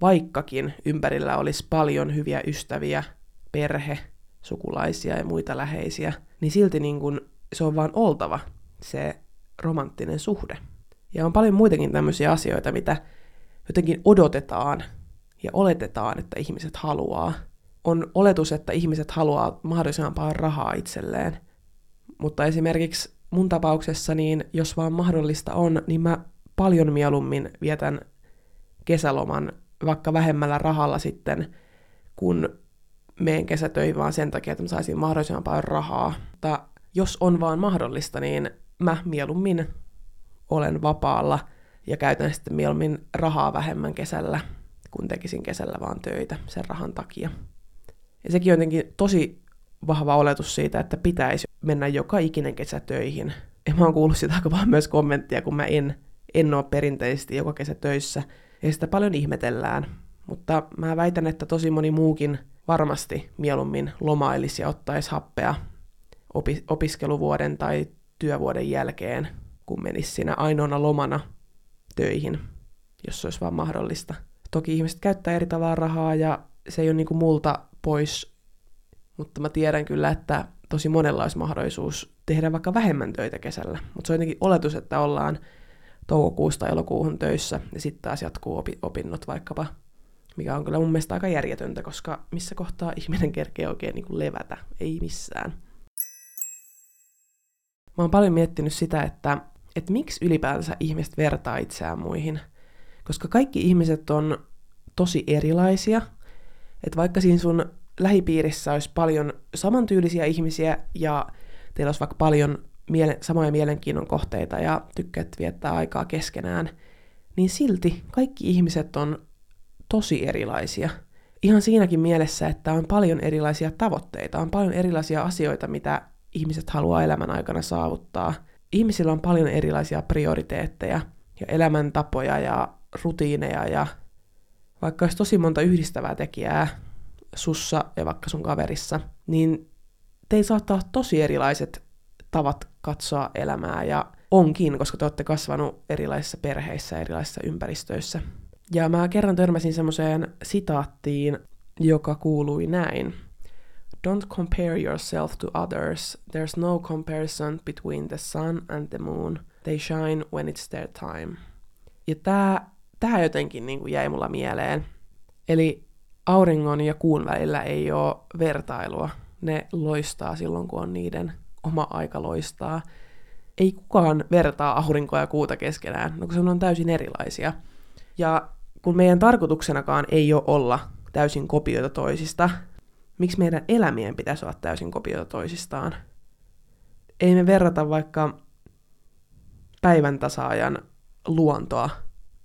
vaikkakin 0.00 0.74
ympärillä 0.84 1.36
olisi 1.36 1.66
paljon 1.70 2.14
hyviä 2.14 2.42
ystäviä, 2.46 3.04
perhe, 3.52 3.98
sukulaisia 4.42 5.16
ja 5.16 5.24
muita 5.24 5.56
läheisiä, 5.56 6.12
niin 6.40 6.50
silti 6.50 6.80
niin 6.80 7.00
kun 7.00 7.20
se 7.52 7.64
on 7.64 7.76
vaan 7.76 7.90
oltava 7.92 8.40
se 8.82 9.20
romanttinen 9.62 10.18
suhde. 10.18 10.58
Ja 11.14 11.26
on 11.26 11.32
paljon 11.32 11.54
muitakin 11.54 11.92
tämmöisiä 11.92 12.32
asioita, 12.32 12.72
mitä 12.72 12.96
jotenkin 13.68 14.00
odotetaan 14.04 14.82
ja 15.42 15.50
oletetaan, 15.52 16.18
että 16.18 16.40
ihmiset 16.40 16.76
haluaa– 16.76 17.32
on 17.84 18.10
oletus, 18.14 18.52
että 18.52 18.72
ihmiset 18.72 19.10
haluaa 19.10 19.60
mahdollisimman 19.62 20.14
paljon 20.14 20.36
rahaa 20.36 20.72
itselleen. 20.72 21.36
Mutta 22.18 22.44
esimerkiksi 22.44 23.14
mun 23.30 23.48
tapauksessa, 23.48 24.14
niin 24.14 24.44
jos 24.52 24.76
vaan 24.76 24.92
mahdollista 24.92 25.54
on, 25.54 25.82
niin 25.86 26.00
mä 26.00 26.18
paljon 26.56 26.92
mieluummin 26.92 27.50
vietän 27.60 28.00
kesäloman 28.84 29.52
vaikka 29.86 30.12
vähemmällä 30.12 30.58
rahalla 30.58 30.98
sitten, 30.98 31.54
kun 32.16 32.48
meen 33.20 33.46
kesätöihin 33.46 33.96
vaan 33.96 34.12
sen 34.12 34.30
takia, 34.30 34.52
että 34.52 34.62
mä 34.62 34.68
saisin 34.68 34.98
mahdollisimman 34.98 35.44
paljon 35.44 35.64
rahaa. 35.64 36.14
Mutta 36.30 36.60
jos 36.94 37.16
on 37.20 37.40
vaan 37.40 37.58
mahdollista, 37.58 38.20
niin 38.20 38.50
mä 38.78 38.96
mieluummin 39.04 39.68
olen 40.50 40.82
vapaalla 40.82 41.38
ja 41.86 41.96
käytän 41.96 42.34
sitten 42.34 42.54
mieluummin 42.54 43.06
rahaa 43.14 43.52
vähemmän 43.52 43.94
kesällä, 43.94 44.40
kun 44.90 45.08
tekisin 45.08 45.42
kesällä 45.42 45.78
vaan 45.80 46.00
töitä 46.00 46.36
sen 46.46 46.64
rahan 46.68 46.92
takia. 46.92 47.30
Ja 48.24 48.32
sekin 48.32 48.52
on 48.52 48.58
jotenkin 48.58 48.94
tosi 48.96 49.42
vahva 49.86 50.16
oletus 50.16 50.54
siitä, 50.54 50.80
että 50.80 50.96
pitäisi 50.96 51.46
mennä 51.60 51.88
joka 51.88 52.18
ikinen 52.18 52.54
kesä 52.54 52.80
töihin. 52.80 53.32
Ja 53.68 53.74
mä 53.74 53.84
oon 53.84 53.94
kuullut 53.94 54.16
sitä 54.16 54.34
aika 54.34 54.50
vaan 54.50 54.68
myös 54.68 54.88
kommenttia, 54.88 55.42
kun 55.42 55.56
mä 55.56 55.64
en, 55.64 55.94
en 56.34 56.54
ole 56.54 56.64
perinteisesti 56.64 57.36
joka 57.36 57.52
kesä 57.52 57.74
töissä. 57.74 58.22
Ja 58.62 58.72
sitä 58.72 58.86
paljon 58.86 59.14
ihmetellään. 59.14 59.86
Mutta 60.26 60.62
mä 60.76 60.96
väitän, 60.96 61.26
että 61.26 61.46
tosi 61.46 61.70
moni 61.70 61.90
muukin 61.90 62.38
varmasti 62.68 63.30
mieluummin 63.38 63.92
lomailisi 64.00 64.62
ja 64.62 64.68
ottaisi 64.68 65.10
happea 65.10 65.54
opi- 66.34 66.64
opiskeluvuoden 66.68 67.58
tai 67.58 67.86
työvuoden 68.18 68.70
jälkeen, 68.70 69.28
kun 69.66 69.82
menisi 69.82 70.10
siinä 70.10 70.34
ainoana 70.34 70.82
lomana 70.82 71.20
töihin, 71.96 72.38
jos 73.06 73.20
se 73.20 73.26
olisi 73.26 73.40
vaan 73.40 73.54
mahdollista. 73.54 74.14
Toki 74.50 74.74
ihmiset 74.74 75.00
käyttää 75.00 75.34
eri 75.34 75.46
tavalla 75.46 75.74
rahaa 75.74 76.14
ja 76.14 76.38
se 76.68 76.82
ei 76.82 76.90
ole 76.90 77.04
kuin 77.04 77.18
multa 77.18 77.58
pois, 77.82 78.34
mutta 79.16 79.40
mä 79.40 79.48
tiedän 79.48 79.84
kyllä, 79.84 80.08
että 80.08 80.44
tosi 80.68 80.88
monella 80.88 81.22
olisi 81.22 81.38
mahdollisuus 81.38 82.14
tehdä 82.26 82.52
vaikka 82.52 82.74
vähemmän 82.74 83.12
töitä 83.12 83.38
kesällä. 83.38 83.78
Mutta 83.94 84.06
se 84.06 84.12
on 84.12 84.14
jotenkin 84.14 84.38
oletus, 84.40 84.74
että 84.74 85.00
ollaan 85.00 85.38
toukokuusta 86.06 86.68
elokuuhun 86.68 87.18
töissä 87.18 87.60
ja 87.74 87.80
sitten 87.80 88.02
taas 88.02 88.22
jatkuu 88.22 88.58
opi- 88.58 88.78
opinnot 88.82 89.26
vaikkapa, 89.26 89.66
mikä 90.36 90.56
on 90.56 90.64
kyllä 90.64 90.78
mun 90.78 90.92
mielestä 90.92 91.14
aika 91.14 91.28
järjetöntä, 91.28 91.82
koska 91.82 92.26
missä 92.30 92.54
kohtaa 92.54 92.92
ihminen 92.96 93.32
kerkee 93.32 93.68
oikein 93.68 93.94
niin 93.94 94.04
kuin 94.04 94.18
levätä, 94.18 94.56
ei 94.80 94.98
missään. 95.00 95.52
Mä 97.98 98.04
oon 98.04 98.10
paljon 98.10 98.32
miettinyt 98.32 98.72
sitä, 98.72 99.02
että, 99.02 99.38
että 99.76 99.92
miksi 99.92 100.24
ylipäänsä 100.24 100.76
ihmiset 100.80 101.16
vertaa 101.16 101.56
itseään 101.56 101.98
muihin. 101.98 102.40
Koska 103.04 103.28
kaikki 103.28 103.60
ihmiset 103.60 104.10
on 104.10 104.38
tosi 104.96 105.24
erilaisia 105.26 106.02
Että 106.84 106.96
vaikka 106.96 107.20
siinä 107.20 107.38
sun 107.38 107.64
lähipiirissä 108.00 108.72
olisi 108.72 108.90
paljon 108.94 109.32
samantyylisiä 109.54 110.24
ihmisiä 110.24 110.78
ja 110.94 111.26
teillä 111.74 111.88
olisi 111.88 112.00
vaikka 112.00 112.16
paljon 112.18 112.58
miele- 112.90 113.18
samoja 113.20 113.52
mielenkiinnon 113.52 114.06
kohteita 114.06 114.58
ja 114.58 114.82
tykkäät 114.94 115.28
viettää 115.38 115.72
aikaa 115.72 116.04
keskenään, 116.04 116.70
niin 117.36 117.50
silti 117.50 118.02
kaikki 118.12 118.50
ihmiset 118.50 118.96
on 118.96 119.22
tosi 119.88 120.28
erilaisia. 120.28 120.90
Ihan 121.42 121.62
siinäkin 121.62 122.00
mielessä, 122.00 122.48
että 122.48 122.72
on 122.72 122.86
paljon 122.86 123.20
erilaisia 123.20 123.70
tavoitteita, 123.78 124.38
on 124.38 124.50
paljon 124.50 124.72
erilaisia 124.72 125.22
asioita, 125.22 125.66
mitä 125.66 126.02
ihmiset 126.34 126.70
haluaa 126.70 127.02
elämän 127.04 127.30
aikana 127.30 127.62
saavuttaa. 127.62 128.34
Ihmisillä 128.72 129.12
on 129.12 129.20
paljon 129.20 129.48
erilaisia 129.48 130.02
prioriteetteja 130.02 131.00
ja 131.40 131.46
elämäntapoja 131.48 132.38
ja 132.38 132.68
rutiineja 133.04 133.68
ja 133.68 133.86
vaikka 134.82 135.04
olisi 135.04 135.16
tosi 135.16 135.38
monta 135.38 135.60
yhdistävää 135.60 136.14
tekijää 136.14 136.68
sussa 137.36 137.84
ja 137.96 138.04
vaikka 138.04 138.30
sun 138.30 138.42
kaverissa, 138.42 139.00
niin 139.26 139.70
teillä 140.28 140.46
saattaa 140.46 140.74
olla 140.74 140.88
tosi 140.92 141.22
erilaiset 141.22 141.82
tavat 142.30 142.68
katsoa 142.80 143.30
elämää 143.34 143.84
ja 143.84 144.06
onkin, 144.30 144.78
koska 144.78 144.96
te 144.96 145.04
olette 145.04 145.24
kasvanut 145.24 145.84
erilaisissa 145.88 146.38
perheissä 146.42 147.00
erilaisissa 147.00 147.40
ympäristöissä. 147.44 148.20
Ja 148.74 148.88
mä 148.88 149.08
kerran 149.08 149.36
törmäsin 149.36 149.74
semmoiseen 149.74 150.34
sitaattiin, 150.42 151.38
joka 151.80 152.14
kuului 152.14 152.66
näin. 152.66 153.14
Don't 154.08 154.26
compare 154.28 154.80
yourself 154.82 155.38
to 155.38 155.50
others. 155.54 156.18
There's 156.32 156.60
no 156.60 156.78
comparison 156.78 157.60
between 157.64 158.08
the 158.08 158.18
sun 158.18 158.62
and 158.68 158.88
the 158.88 158.98
moon. 158.98 159.38
They 159.62 159.78
shine 159.78 160.24
when 160.34 160.48
it's 160.48 160.68
their 160.70 160.88
time. 160.88 161.36
Ja 162.06 162.14
tää, 162.22 162.70
tää 163.00 163.22
jotenkin 163.22 163.66
niin 163.66 163.78
kuin 163.78 163.92
jäi 163.92 164.08
mulla 164.08 164.28
mieleen. 164.28 164.86
Eli 165.48 165.84
auringon 166.26 166.80
ja 166.80 166.94
kuun 166.94 167.24
välillä 167.24 167.62
ei 167.62 167.92
ole 167.92 168.16
vertailua. 168.38 169.08
Ne 169.40 169.68
loistaa 169.72 170.36
silloin, 170.36 170.68
kun 170.68 170.82
on 170.82 170.92
niiden 170.92 171.32
oma 171.62 171.86
aika 171.90 172.22
loistaa. 172.22 172.82
Ei 173.58 173.72
kukaan 173.72 174.24
vertaa 174.30 174.78
aurinkoa 174.78 175.18
ja 175.18 175.26
kuuta 175.26 175.56
keskenään, 175.56 176.14
no 176.16 176.26
kun 176.26 176.34
se 176.34 176.40
on 176.40 176.58
täysin 176.58 176.88
erilaisia. 176.88 177.52
Ja 178.18 178.48
kun 178.82 178.96
meidän 178.96 179.18
tarkoituksenakaan 179.18 180.04
ei 180.08 180.32
ole 180.32 180.42
olla 180.46 180.78
täysin 181.12 181.48
kopioita 181.48 181.88
toisista, 181.88 182.50
miksi 183.18 183.38
meidän 183.38 183.64
elämien 183.68 184.16
pitäisi 184.16 184.44
olla 184.44 184.54
täysin 184.60 184.90
kopioita 184.90 185.24
toisistaan? 185.24 185.94
Ei 187.20 187.34
me 187.34 187.46
verrata 187.46 187.88
vaikka 187.88 188.38
päivän 189.82 190.18
tasaajan 190.18 190.78
luontoa 191.28 191.90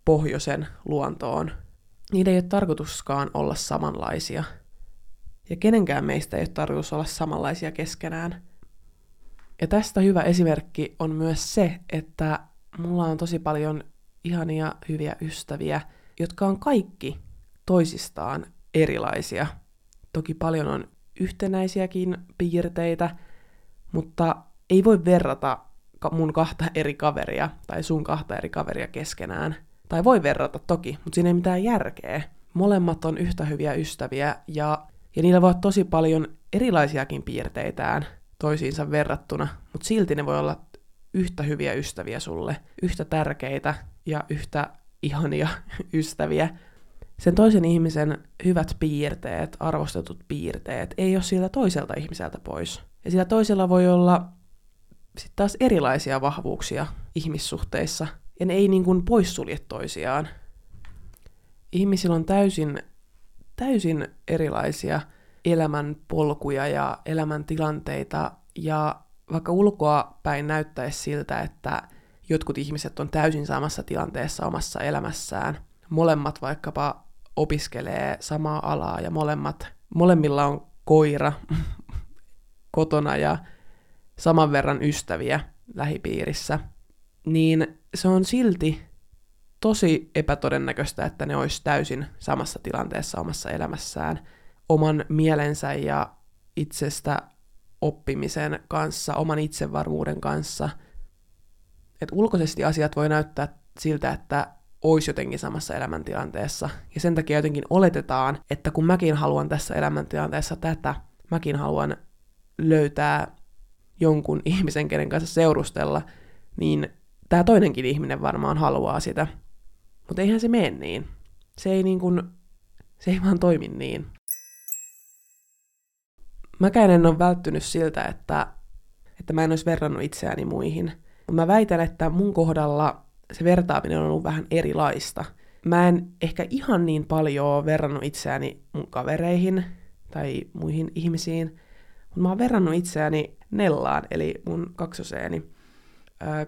pohjoisen 0.05 0.67
luontoon. 0.85 1.51
Niiden 2.11 2.33
ei 2.33 2.37
ole 2.37 2.47
tarkoituskaan 2.49 3.31
olla 3.33 3.55
samanlaisia. 3.55 4.43
Ja 5.49 5.55
kenenkään 5.55 6.05
meistä 6.05 6.37
ei 6.37 6.41
ole 6.41 6.47
tarkoitus 6.47 6.93
olla 6.93 7.05
samanlaisia 7.05 7.71
keskenään. 7.71 8.41
Ja 9.61 9.67
tästä 9.67 10.01
hyvä 10.01 10.21
esimerkki 10.21 10.95
on 10.99 11.11
myös 11.11 11.53
se, 11.53 11.79
että 11.93 12.39
mulla 12.77 13.03
on 13.03 13.17
tosi 13.17 13.39
paljon 13.39 13.83
ihania 14.23 14.75
hyviä 14.89 15.15
ystäviä, 15.21 15.81
jotka 16.19 16.47
on 16.47 16.59
kaikki 16.59 17.19
toisistaan 17.65 18.45
erilaisia. 18.73 19.47
Toki 20.13 20.33
paljon 20.33 20.67
on 20.67 20.87
yhtenäisiäkin 21.19 22.17
piirteitä, 22.37 23.15
mutta 23.91 24.35
ei 24.69 24.83
voi 24.83 25.05
verrata 25.05 25.57
mun 26.11 26.33
kahta 26.33 26.65
eri 26.75 26.93
kaveria 26.93 27.49
tai 27.67 27.83
sun 27.83 28.03
kahta 28.03 28.35
eri 28.35 28.49
kaveria 28.49 28.87
keskenään. 28.87 29.55
Tai 29.89 30.03
voi 30.03 30.23
verrata 30.23 30.59
toki, 30.59 30.97
mutta 31.03 31.15
siinä 31.15 31.29
ei 31.29 31.33
mitään 31.33 31.63
järkeä. 31.63 32.21
Molemmat 32.53 33.05
on 33.05 33.17
yhtä 33.17 33.45
hyviä 33.45 33.73
ystäviä 33.73 34.35
ja, 34.47 34.87
ja 35.15 35.21
niillä 35.21 35.41
voi 35.41 35.49
olla 35.49 35.59
tosi 35.59 35.83
paljon 35.83 36.27
erilaisiakin 36.53 37.23
piirteitään 37.23 38.05
toisiinsa 38.39 38.91
verrattuna, 38.91 39.47
mutta 39.73 39.87
silti 39.87 40.15
ne 40.15 40.25
voi 40.25 40.39
olla 40.39 40.61
yhtä 41.13 41.43
hyviä 41.43 41.73
ystäviä 41.73 42.19
sulle, 42.19 42.57
yhtä 42.81 43.05
tärkeitä 43.05 43.75
ja 44.05 44.23
yhtä 44.29 44.69
ihania 45.03 45.47
ystäviä. 45.93 46.49
Sen 47.19 47.35
toisen 47.35 47.65
ihmisen 47.65 48.17
hyvät 48.45 48.75
piirteet, 48.79 49.57
arvostetut 49.59 50.19
piirteet, 50.27 50.93
ei 50.97 51.15
ole 51.15 51.23
siltä 51.23 51.49
toiselta 51.49 51.93
ihmiseltä 51.97 52.39
pois. 52.39 52.81
Ja 53.05 53.11
sillä 53.11 53.25
toisella 53.25 53.69
voi 53.69 53.87
olla 53.87 54.25
sitten 55.17 55.35
taas 55.35 55.57
erilaisia 55.59 56.21
vahvuuksia 56.21 56.87
ihmissuhteissa, 57.15 58.07
ja 58.39 58.45
ne 58.45 58.53
ei 58.53 58.67
niin 58.67 58.83
kuin 58.83 59.05
poissulje 59.05 59.57
toisiaan. 59.67 60.27
Ihmisillä 61.71 62.15
on 62.15 62.25
täysin, 62.25 62.83
täysin 63.55 64.07
erilaisia 64.27 65.01
elämän 65.45 65.95
polkuja 66.07 66.67
ja 66.67 66.97
elämäntilanteita, 67.05 68.31
ja 68.55 69.01
vaikka 69.31 69.51
ulkoa 69.51 70.19
päin 70.23 70.47
näyttäisi 70.47 70.99
siltä, 70.99 71.39
että 71.39 71.81
jotkut 72.29 72.57
ihmiset 72.57 72.99
on 72.99 73.09
täysin 73.09 73.47
samassa 73.47 73.83
tilanteessa 73.83 74.45
omassa 74.45 74.79
elämässään, 74.79 75.57
molemmat 75.89 76.41
vaikkapa 76.41 77.03
opiskelee 77.35 78.17
samaa 78.19 78.71
alaa 78.71 78.99
ja 78.99 79.11
molemmat, 79.11 79.67
molemmilla 79.95 80.45
on 80.45 80.67
koira 80.85 81.33
kotona 82.71 83.17
ja 83.17 83.37
saman 84.19 84.51
verran 84.51 84.83
ystäviä 84.83 85.39
lähipiirissä, 85.73 86.59
niin 87.25 87.79
se 87.95 88.07
on 88.07 88.25
silti 88.25 88.81
tosi 89.59 90.11
epätodennäköistä, 90.15 91.05
että 91.05 91.25
ne 91.25 91.35
olisi 91.35 91.61
täysin 91.63 92.05
samassa 92.19 92.59
tilanteessa 92.63 93.21
omassa 93.21 93.49
elämässään 93.49 94.19
oman 94.69 95.05
mielensä 95.09 95.73
ja 95.73 96.15
itsestä 96.55 97.21
oppimisen 97.81 98.59
kanssa, 98.67 99.15
oman 99.15 99.39
itsevarmuuden 99.39 100.21
kanssa. 100.21 100.69
Et 102.01 102.09
ulkoisesti 102.11 102.63
asiat 102.63 102.95
voi 102.95 103.09
näyttää 103.09 103.57
siltä, 103.79 104.11
että 104.11 104.47
olisi 104.81 105.09
jotenkin 105.09 105.39
samassa 105.39 105.75
elämäntilanteessa. 105.75 106.69
Ja 106.95 107.01
sen 107.01 107.15
takia 107.15 107.37
jotenkin 107.37 107.63
oletetaan, 107.69 108.37
että 108.49 108.71
kun 108.71 108.85
mäkin 108.85 109.15
haluan 109.15 109.49
tässä 109.49 109.75
elämäntilanteessa 109.75 110.55
tätä, 110.55 110.95
mäkin 111.31 111.55
haluan 111.55 111.97
löytää 112.57 113.35
jonkun 113.99 114.41
ihmisen, 114.45 114.87
kenen 114.87 115.09
kanssa 115.09 115.33
seurustella, 115.33 116.01
niin 116.57 116.89
tämä 117.29 117.43
toinenkin 117.43 117.85
ihminen 117.85 118.21
varmaan 118.21 118.57
haluaa 118.57 118.99
sitä. 118.99 119.27
Mutta 120.07 120.21
eihän 120.21 120.39
se 120.39 120.47
mene 120.47 120.69
niin. 120.71 121.07
Se 121.57 121.69
ei 121.69 121.83
niin 121.83 121.99
kuin, 121.99 122.21
se 122.99 123.11
ei 123.11 123.21
vaan 123.25 123.39
toimi 123.39 123.67
niin. 123.67 124.05
Mäkään 126.59 126.89
en 126.89 127.05
ole 127.05 127.19
välttynyt 127.19 127.63
siltä, 127.63 128.03
että, 128.03 128.47
että 129.19 129.33
mä 129.33 129.43
en 129.43 129.51
olisi 129.51 129.65
verrannut 129.65 130.03
itseäni 130.03 130.45
muihin. 130.45 130.91
Mä 131.31 131.47
väitän, 131.47 131.79
että 131.79 132.09
mun 132.09 132.33
kohdalla 132.33 133.05
se 133.33 133.43
vertaaminen 133.43 133.99
on 133.99 134.05
ollut 134.05 134.23
vähän 134.23 134.47
erilaista. 134.51 135.25
Mä 135.65 135.87
en 135.87 136.11
ehkä 136.21 136.45
ihan 136.49 136.85
niin 136.85 137.05
paljon 137.05 137.65
verrannut 137.65 138.03
itseäni 138.03 138.63
mun 138.73 138.87
kavereihin 138.87 139.65
tai 140.11 140.41
muihin 140.53 140.91
ihmisiin, 140.95 141.59
mutta 142.05 142.19
mä 142.19 142.29
oon 142.29 142.37
verrannut 142.37 142.73
itseäni 142.73 143.37
Nellaan, 143.51 144.03
eli 144.11 144.33
mun 144.45 144.73
kaksoseeni, 144.75 145.51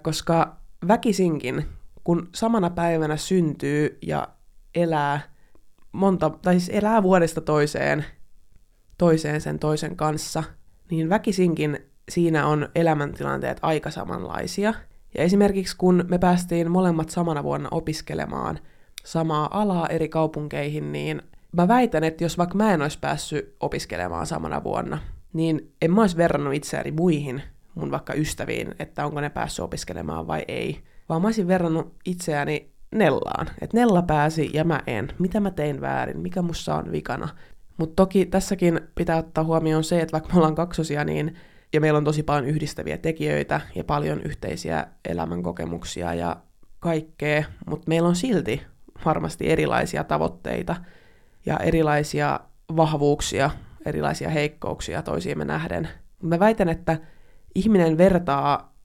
koska 0.01 0.57
väkisinkin, 0.87 1.65
kun 2.03 2.29
samana 2.35 2.69
päivänä 2.69 3.17
syntyy 3.17 3.97
ja 4.01 4.27
elää 4.75 5.21
monta, 5.91 6.29
tai 6.29 6.53
siis 6.53 6.69
elää 6.77 7.03
vuodesta 7.03 7.41
toiseen, 7.41 8.05
toiseen 8.97 9.41
sen 9.41 9.59
toisen 9.59 9.95
kanssa, 9.95 10.43
niin 10.91 11.09
väkisinkin 11.09 11.79
siinä 12.11 12.47
on 12.47 12.69
elämäntilanteet 12.75 13.57
aika 13.61 13.91
samanlaisia. 13.91 14.73
Ja 15.17 15.23
esimerkiksi 15.23 15.77
kun 15.77 16.05
me 16.07 16.17
päästiin 16.17 16.71
molemmat 16.71 17.09
samana 17.09 17.43
vuonna 17.43 17.67
opiskelemaan 17.71 18.59
samaa 19.05 19.61
alaa 19.61 19.87
eri 19.87 20.09
kaupunkeihin, 20.09 20.91
niin 20.91 21.21
mä 21.51 21.67
väitän, 21.67 22.03
että 22.03 22.23
jos 22.23 22.37
vaikka 22.37 22.57
mä 22.57 22.73
en 22.73 22.81
olisi 22.81 22.99
päässyt 22.99 23.55
opiskelemaan 23.59 24.27
samana 24.27 24.63
vuonna, 24.63 24.97
niin 25.33 25.73
en 25.81 25.93
mä 25.93 26.01
olisi 26.01 26.17
verrannut 26.17 26.53
itseäni 26.53 26.91
muihin 26.91 27.41
mun 27.77 27.91
vaikka 27.91 28.13
ystäviin, 28.13 28.75
että 28.79 29.05
onko 29.05 29.21
ne 29.21 29.29
päässyt 29.29 29.63
opiskelemaan 29.63 30.27
vai 30.27 30.45
ei, 30.47 30.79
vaan 31.09 31.21
mä 31.21 31.27
olisin 31.27 31.47
verrannut 31.47 31.95
itseäni 32.05 32.71
Nellaan. 32.91 33.47
Että 33.61 33.77
Nella 33.77 34.01
pääsi 34.01 34.49
ja 34.53 34.63
mä 34.63 34.79
en. 34.87 35.07
Mitä 35.19 35.39
mä 35.39 35.51
tein 35.51 35.81
väärin? 35.81 36.19
Mikä 36.19 36.41
mussa 36.41 36.75
on 36.75 36.91
vikana? 36.91 37.29
Mutta 37.77 37.95
toki 37.95 38.25
tässäkin 38.25 38.79
pitää 38.95 39.17
ottaa 39.17 39.43
huomioon 39.43 39.83
se, 39.83 40.01
että 40.01 40.11
vaikka 40.11 40.29
me 40.29 40.37
ollaan 40.37 40.55
kaksosia, 40.55 41.03
niin 41.03 41.35
ja 41.73 41.81
meillä 41.81 41.97
on 41.97 42.03
tosi 42.03 42.23
paljon 42.23 42.45
yhdistäviä 42.45 42.97
tekijöitä 42.97 43.61
ja 43.75 43.83
paljon 43.83 44.21
yhteisiä 44.21 44.87
elämänkokemuksia 45.05 46.13
ja 46.13 46.37
kaikkea, 46.79 47.43
mutta 47.69 47.87
meillä 47.87 48.07
on 48.07 48.15
silti 48.15 48.61
varmasti 49.05 49.49
erilaisia 49.49 50.03
tavoitteita 50.03 50.75
ja 51.45 51.57
erilaisia 51.57 52.39
vahvuuksia, 52.75 53.49
erilaisia 53.85 54.29
heikkouksia 54.29 55.01
toisiimme 55.01 55.45
nähden. 55.45 55.89
Mä 56.23 56.39
väitän, 56.39 56.69
että 56.69 56.97
ihminen 57.57 57.97
vertaa 57.97 58.75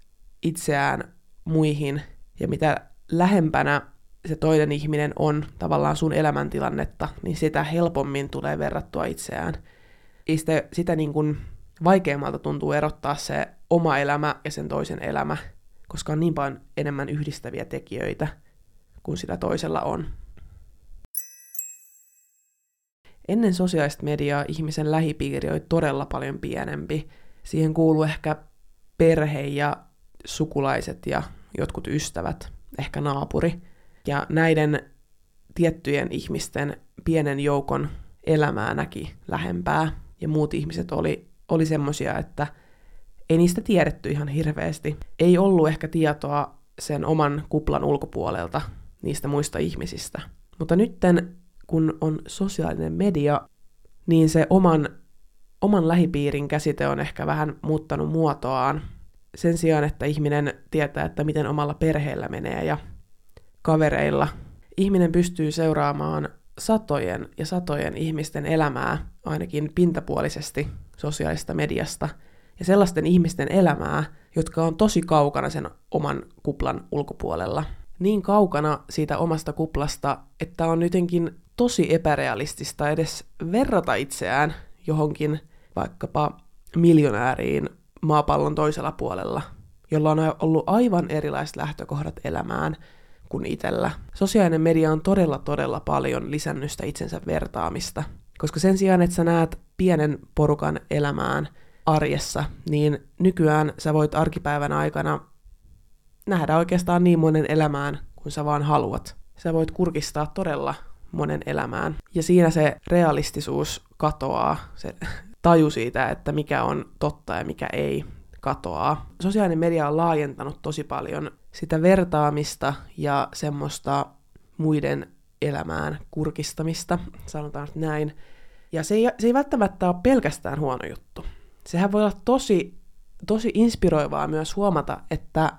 itseään 0.42 1.14
muihin 1.44 2.02
ja 2.40 2.48
mitä 2.48 2.90
lähempänä 3.10 3.82
se 4.28 4.36
toinen 4.36 4.72
ihminen 4.72 5.12
on 5.18 5.44
tavallaan 5.58 5.96
sun 5.96 6.12
elämäntilannetta, 6.12 7.08
niin 7.22 7.36
sitä 7.36 7.64
helpommin 7.64 8.30
tulee 8.30 8.58
verrattua 8.58 9.04
itseään. 9.04 9.54
Ja 10.28 10.38
sitä, 10.38 10.62
sitä 10.72 10.96
niin 10.96 11.12
kuin 11.12 11.36
vaikeammalta 11.84 12.38
tuntuu 12.38 12.72
erottaa 12.72 13.14
se 13.14 13.48
oma 13.70 13.98
elämä 13.98 14.36
ja 14.44 14.50
sen 14.50 14.68
toisen 14.68 15.02
elämä, 15.02 15.36
koska 15.88 16.12
on 16.12 16.20
niin 16.20 16.34
paljon 16.34 16.60
enemmän 16.76 17.08
yhdistäviä 17.08 17.64
tekijöitä 17.64 18.28
kuin 19.02 19.16
sitä 19.16 19.36
toisella 19.36 19.80
on. 19.80 20.06
Ennen 23.28 23.54
sosiaalista 23.54 24.04
mediaa 24.04 24.44
ihmisen 24.48 24.90
lähipiiri 24.90 25.50
oli 25.50 25.60
todella 25.60 26.06
paljon 26.06 26.38
pienempi. 26.38 27.08
Siihen 27.42 27.74
kuuluu 27.74 28.02
ehkä 28.02 28.36
perhe 29.02 29.42
ja 29.42 29.76
sukulaiset 30.24 31.06
ja 31.06 31.22
jotkut 31.58 31.86
ystävät, 31.86 32.52
ehkä 32.78 33.00
naapuri. 33.00 33.62
Ja 34.06 34.26
näiden 34.28 34.80
tiettyjen 35.54 36.08
ihmisten 36.10 36.76
pienen 37.04 37.40
joukon 37.40 37.88
elämää 38.24 38.74
näki 38.74 39.14
lähempää. 39.28 39.92
Ja 40.20 40.28
muut 40.28 40.54
ihmiset 40.54 40.92
oli, 40.92 41.28
oli 41.48 41.66
semmosia, 41.66 42.18
että 42.18 42.46
ei 43.30 43.38
niistä 43.38 43.60
tiedetty 43.60 44.10
ihan 44.10 44.28
hirveästi. 44.28 44.96
Ei 45.18 45.38
ollut 45.38 45.68
ehkä 45.68 45.88
tietoa 45.88 46.58
sen 46.78 47.04
oman 47.04 47.42
kuplan 47.48 47.84
ulkopuolelta 47.84 48.60
niistä 49.02 49.28
muista 49.28 49.58
ihmisistä. 49.58 50.20
Mutta 50.58 50.76
nytten, 50.76 51.36
kun 51.66 51.98
on 52.00 52.18
sosiaalinen 52.26 52.92
media, 52.92 53.40
niin 54.06 54.28
se 54.28 54.46
oman, 54.50 54.88
oman 55.62 55.88
lähipiirin 55.88 56.48
käsite 56.48 56.88
on 56.88 57.00
ehkä 57.00 57.26
vähän 57.26 57.56
muuttanut 57.62 58.10
muotoaan. 58.10 58.82
Sen 59.34 59.58
sijaan, 59.58 59.84
että 59.84 60.06
ihminen 60.06 60.54
tietää, 60.70 61.04
että 61.04 61.24
miten 61.24 61.46
omalla 61.46 61.74
perheellä 61.74 62.28
menee 62.28 62.64
ja 62.64 62.78
kavereilla, 63.62 64.28
ihminen 64.76 65.12
pystyy 65.12 65.52
seuraamaan 65.52 66.28
satojen 66.58 67.28
ja 67.38 67.46
satojen 67.46 67.96
ihmisten 67.96 68.46
elämää, 68.46 69.06
ainakin 69.24 69.72
pintapuolisesti 69.74 70.68
sosiaalista 70.96 71.54
mediasta, 71.54 72.08
ja 72.58 72.64
sellaisten 72.64 73.06
ihmisten 73.06 73.52
elämää, 73.52 74.04
jotka 74.36 74.64
on 74.64 74.76
tosi 74.76 75.00
kaukana 75.00 75.50
sen 75.50 75.70
oman 75.90 76.22
kuplan 76.42 76.84
ulkopuolella. 76.92 77.64
Niin 77.98 78.22
kaukana 78.22 78.84
siitä 78.90 79.18
omasta 79.18 79.52
kuplasta, 79.52 80.18
että 80.40 80.66
on 80.66 80.82
jotenkin 80.82 81.40
tosi 81.56 81.94
epärealistista 81.94 82.90
edes 82.90 83.24
verrata 83.52 83.94
itseään 83.94 84.54
johonkin 84.86 85.40
vaikkapa 85.76 86.40
miljonääriin 86.76 87.68
maapallon 88.02 88.54
toisella 88.54 88.92
puolella, 88.92 89.42
jolla 89.90 90.10
on 90.10 90.18
ollut 90.38 90.64
aivan 90.66 91.10
erilaiset 91.10 91.56
lähtökohdat 91.56 92.20
elämään 92.24 92.76
kuin 93.28 93.46
itsellä. 93.46 93.90
Sosiaalinen 94.14 94.60
media 94.60 94.92
on 94.92 95.00
todella 95.00 95.38
todella 95.38 95.80
paljon 95.80 96.30
lisännyt 96.30 96.70
sitä 96.70 96.86
itsensä 96.86 97.20
vertaamista, 97.26 98.02
koska 98.38 98.60
sen 98.60 98.78
sijaan, 98.78 99.02
että 99.02 99.16
sä 99.16 99.24
näet 99.24 99.58
pienen 99.76 100.18
porukan 100.34 100.80
elämään 100.90 101.48
arjessa, 101.86 102.44
niin 102.70 102.98
nykyään 103.20 103.72
sä 103.78 103.94
voit 103.94 104.14
arkipäivän 104.14 104.72
aikana 104.72 105.20
nähdä 106.26 106.56
oikeastaan 106.56 107.04
niin 107.04 107.18
monen 107.18 107.46
elämään 107.48 107.98
kuin 108.16 108.32
sä 108.32 108.44
vaan 108.44 108.62
haluat. 108.62 109.16
Sä 109.36 109.52
voit 109.52 109.70
kurkistaa 109.70 110.26
todella 110.26 110.74
monen 111.12 111.40
elämään. 111.46 111.96
Ja 112.14 112.22
siinä 112.22 112.50
se 112.50 112.76
realistisuus 112.86 113.84
katoaa, 113.96 114.56
se 114.74 114.94
taju 115.42 115.70
siitä, 115.70 116.08
että 116.08 116.32
mikä 116.32 116.62
on 116.62 116.84
totta 116.98 117.34
ja 117.34 117.44
mikä 117.44 117.68
ei 117.72 118.04
katoaa. 118.40 119.10
Sosiaalinen 119.22 119.58
media 119.58 119.88
on 119.88 119.96
laajentanut 119.96 120.62
tosi 120.62 120.84
paljon 120.84 121.30
sitä 121.52 121.82
vertaamista 121.82 122.74
ja 122.96 123.28
semmoista 123.34 124.06
muiden 124.58 125.06
elämään 125.42 125.98
kurkistamista, 126.10 126.98
sanotaan 127.26 127.68
näin. 127.74 128.16
Ja 128.72 128.84
se 128.84 128.94
ei, 128.94 129.08
se 129.18 129.26
ei 129.26 129.34
välttämättä 129.34 129.88
ole 129.88 129.96
pelkästään 130.02 130.60
huono 130.60 130.88
juttu. 130.88 131.24
Sehän 131.66 131.92
voi 131.92 132.02
olla 132.02 132.20
tosi, 132.24 132.78
tosi 133.26 133.50
inspiroivaa 133.54 134.28
myös 134.28 134.56
huomata, 134.56 135.00
että 135.10 135.52